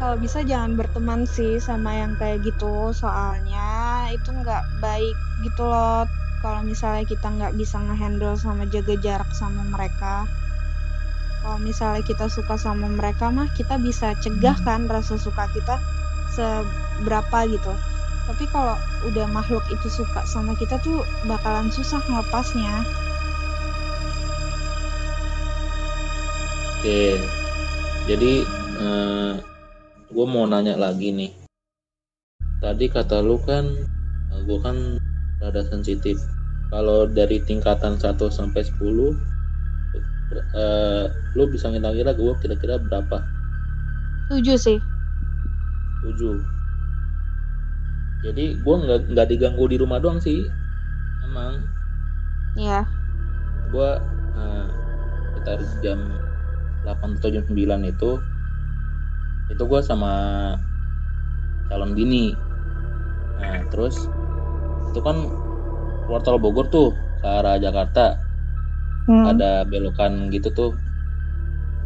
[0.05, 2.93] Kalau bisa jangan berteman sih sama yang kayak gitu.
[2.93, 6.05] Soalnya itu nggak baik gitu loh.
[6.45, 10.29] Kalau misalnya kita nggak bisa ngehandle sama jaga jarak sama mereka.
[11.41, 15.81] Kalau misalnya kita suka sama mereka mah kita bisa cegah kan rasa suka kita
[16.37, 17.73] seberapa gitu.
[18.29, 18.77] Tapi kalau
[19.09, 22.85] udah makhluk itu suka sama kita tuh bakalan susah ngelepasnya.
[26.77, 27.17] Oke.
[28.05, 28.45] Jadi
[30.11, 31.31] gue mau nanya lagi nih.
[32.61, 33.65] Tadi kata lu kan
[34.45, 34.99] gue kan
[35.41, 36.19] rada sensitif
[36.69, 39.15] kalau dari tingkatan 1 sampai 10
[40.53, 41.05] eh,
[41.37, 43.21] lu bisa ngira-ngira gue kira-kira berapa
[44.29, 44.77] Tujuh sih.
[46.03, 46.41] 7
[48.25, 50.49] jadi gue nggak nggak diganggu di rumah doang sih
[51.25, 51.61] emang
[52.57, 52.87] Iya.
[53.69, 53.91] gue
[54.33, 54.65] nah,
[55.33, 55.99] sekitar jam
[56.87, 58.11] 8 atau jam 9 itu
[59.49, 60.13] itu gue sama
[61.69, 62.33] calon bini.
[63.41, 64.09] Nah terus
[64.93, 65.29] itu kan
[66.21, 68.25] tol Bogor tuh ke arah Jakarta.
[69.05, 69.37] Hmm.
[69.37, 70.71] ada belokan gitu tuh.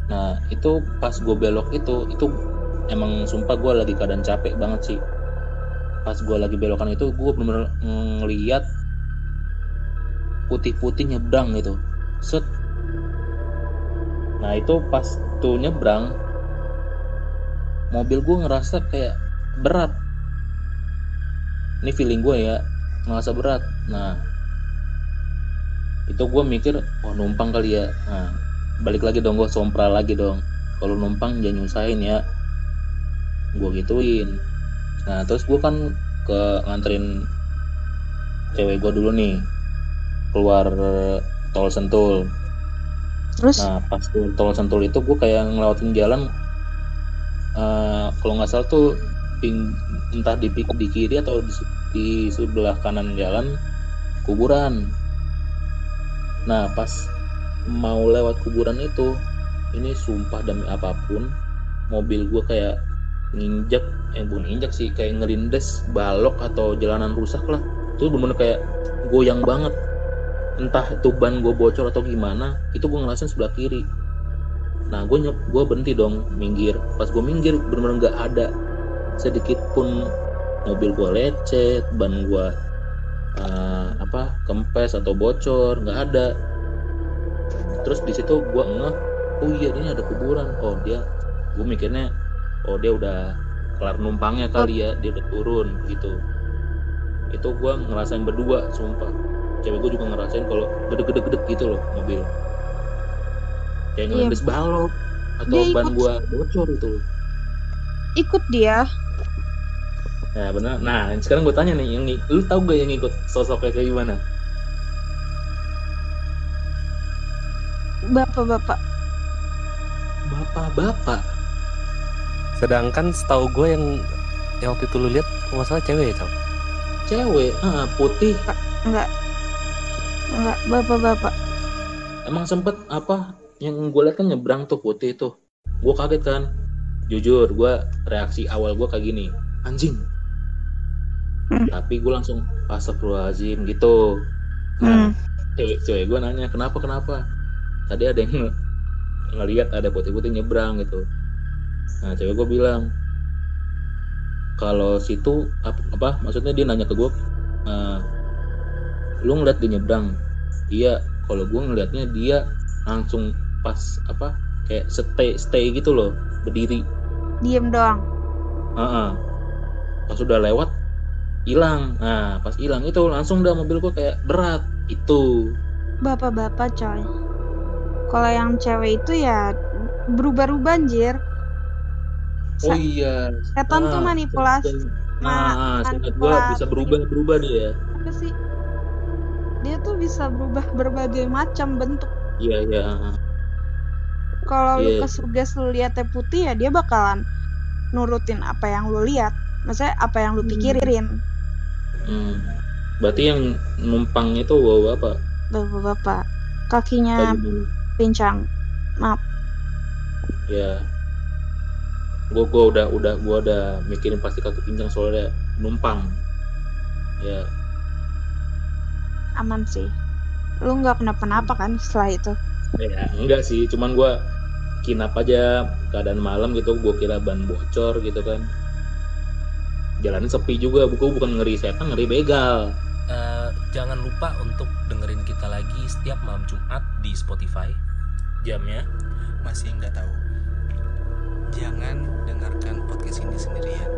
[0.08, 2.32] Nah itu pas gue belok itu itu
[2.88, 5.00] emang sumpah gue lagi keadaan capek banget sih.
[6.08, 8.64] Pas gue lagi belokan itu gue bener-bener ngeliat
[10.48, 11.76] putih-putih nyebrang gitu.
[12.24, 12.48] Set.
[14.40, 15.04] Nah itu pas
[15.44, 16.16] tuh nyebrang
[17.90, 19.18] mobil gue ngerasa kayak
[19.60, 19.92] berat.
[21.82, 22.62] Ini feeling gue ya
[23.08, 23.62] ngerasa berat.
[23.90, 24.20] Nah
[26.10, 27.90] itu gue mikir oh numpang kali ya.
[28.10, 28.34] Nah
[28.80, 30.42] balik lagi dong gue sompral lagi dong.
[30.80, 32.22] Kalau numpang jangan nyusahin ya.
[33.58, 34.38] Gue gituin.
[35.10, 35.94] Nah terus gue kan
[36.30, 37.26] ke nganterin
[38.54, 39.42] cewek gue dulu nih
[40.30, 40.70] keluar
[41.54, 42.30] tol sentul.
[43.40, 43.64] Terus?
[43.64, 46.28] Nah pas keluar tol Sentul itu gue kayak ngelewatin jalan
[47.56, 48.98] eh, kalau nggak salah tuh
[49.40, 49.72] ping,
[50.12, 51.54] entah di, di kiri atau di,
[51.96, 53.56] di sebelah kanan jalan
[54.28, 54.86] kuburan.
[56.46, 56.90] Nah pas
[57.70, 59.16] mau lewat kuburan itu
[59.78, 61.30] ini sumpah demi apa pun
[61.94, 62.76] mobil gue kayak
[63.38, 63.86] nginjak
[64.18, 67.62] eh bukan injak sih kayak ngelindes balok atau jalanan rusak lah.
[67.98, 68.60] Itu bener-bener kayak
[69.14, 69.74] goyang banget.
[70.60, 73.88] Entah itu ban gue bocor atau gimana itu gue ngerasain sebelah kiri
[74.90, 76.74] nah gue nyep gue berhenti dong minggir.
[76.98, 78.48] Pas gue minggir bener-bener nggak ada.
[79.22, 80.10] Sedikit pun
[80.66, 82.46] mobil gue lecet ban gue
[83.38, 86.28] eh, apa kempes atau bocor nggak ada.
[87.86, 88.96] Terus di situ gue ngeh
[89.46, 90.58] oh iya ini ada kuburan.
[90.66, 91.06] Oh dia
[91.54, 92.10] gue mikirnya
[92.66, 93.38] oh dia udah
[93.78, 96.18] kelar numpangnya kali ya dia udah turun gitu.
[97.30, 99.14] Itu gue ngerasain berdua sumpah.
[99.62, 102.26] Cewek gue juga ngerasain kalau gede-gede-gede gitu loh mobil
[104.00, 104.16] kayak Iya.
[104.16, 104.92] ngelindes balok
[105.38, 106.92] atau Dia ban ikut- gua bocor itu
[108.16, 108.88] ikut dia.
[110.30, 113.70] nah benar nah sekarang gue tanya nih yang ng- lu tahu gak yang ikut sosoknya
[113.70, 114.16] kayak gimana
[118.10, 118.80] Bapak-bapak.
[120.30, 121.22] bapak-bapak
[122.56, 123.84] Sedangkan setahu gue yang
[124.60, 126.30] yang waktu itu lu lihat kalau nggak salah cewek ya, Cal?
[127.06, 128.36] cewek ah putih
[128.82, 129.08] Enggak.
[130.32, 131.34] Enggak, bapak-bapak.
[132.24, 135.32] emang sempet apa yang gue liat kan nyebrang tuh putih tuh.
[135.84, 136.42] Gue kaget kan.
[137.12, 137.74] Jujur gue
[138.08, 139.26] reaksi awal gue kayak gini.
[139.68, 139.96] Anjing.
[141.50, 141.66] Hmm.
[141.66, 144.22] tapi gue langsung astagfirullahaladzim gitu.
[144.86, 145.12] Nah Hmm.
[145.58, 147.26] cewek cewek gue nanya kenapa kenapa?
[147.90, 148.58] Tadi ada yang nge-
[149.34, 151.10] ngelihat ada putih-putih nyebrang gitu.
[152.06, 152.94] Nah cewek gue bilang
[154.62, 157.10] kalau situ apa, apa maksudnya dia nanya ke gue
[157.66, 157.98] "Eh,
[159.26, 160.14] lu ngeliat dia nyebrang?
[160.70, 162.38] Iya kalau gue ngelihatnya dia
[162.86, 163.34] langsung
[163.64, 163.82] pas
[164.12, 164.26] apa
[164.66, 166.10] kayak stay stay gitu loh
[166.46, 166.76] berdiri
[167.44, 168.00] Diem doang.
[168.78, 169.10] Heeh.
[170.08, 170.70] pas udah lewat
[171.50, 174.62] hilang nah pas hilang itu langsung dah mobil gue kayak berat
[174.94, 175.14] itu
[176.06, 177.02] Bapak-bapak coy.
[178.12, 179.40] Kalau yang cewek itu ya
[180.16, 181.16] berubah-ubah anjir.
[182.66, 183.08] oh Sa- iya
[183.52, 184.76] setan tuh Ah, manipulasi.
[184.76, 184.78] setan.
[185.26, 186.52] ma- Nah, seingat gua manipulasi.
[186.52, 187.66] bisa berubah berubah dia.
[187.96, 188.32] Apa sih?
[189.64, 192.12] Dia tuh bisa berubah berbagai macam bentuk.
[192.42, 192.80] Iya iya.
[194.50, 195.06] Kalau lu Iya.
[195.06, 197.22] kesuges lu liatnya putih ya dia bakalan
[197.94, 199.30] nurutin apa yang lu lihat.
[199.62, 201.06] Maksudnya apa yang lu pikirin.
[202.10, 202.34] Hmm.
[202.98, 205.12] Berarti yang numpang itu bawa apa?
[205.54, 206.22] Bapak-bapak.
[206.70, 207.66] Kakinya Bagaimana?
[208.02, 208.38] pincang.
[208.98, 209.22] Maaf.
[210.50, 210.82] Ya.
[212.34, 215.30] Gua gua udah udah gua udah mikirin pasti kaki pincang soalnya
[215.62, 216.02] numpang.
[217.22, 217.46] Ya.
[219.38, 219.86] Aman sih.
[220.62, 222.34] Lu nggak kenapa-napa kan setelah itu?
[222.78, 224.22] Ya enggak sih, cuman gua
[224.86, 228.44] kinap aja keadaan malam gitu gua kira ban bocor gitu kan.
[230.00, 232.72] Jalan sepi juga, buku bukan ngeri setan, ngeri begal.
[233.12, 237.68] Eh, jangan lupa untuk dengerin kita lagi setiap malam Jumat di Spotify.
[238.48, 238.88] Jamnya
[239.44, 240.30] masih nggak tahu
[241.56, 243.92] jangan dengarkan podcast ini sendirian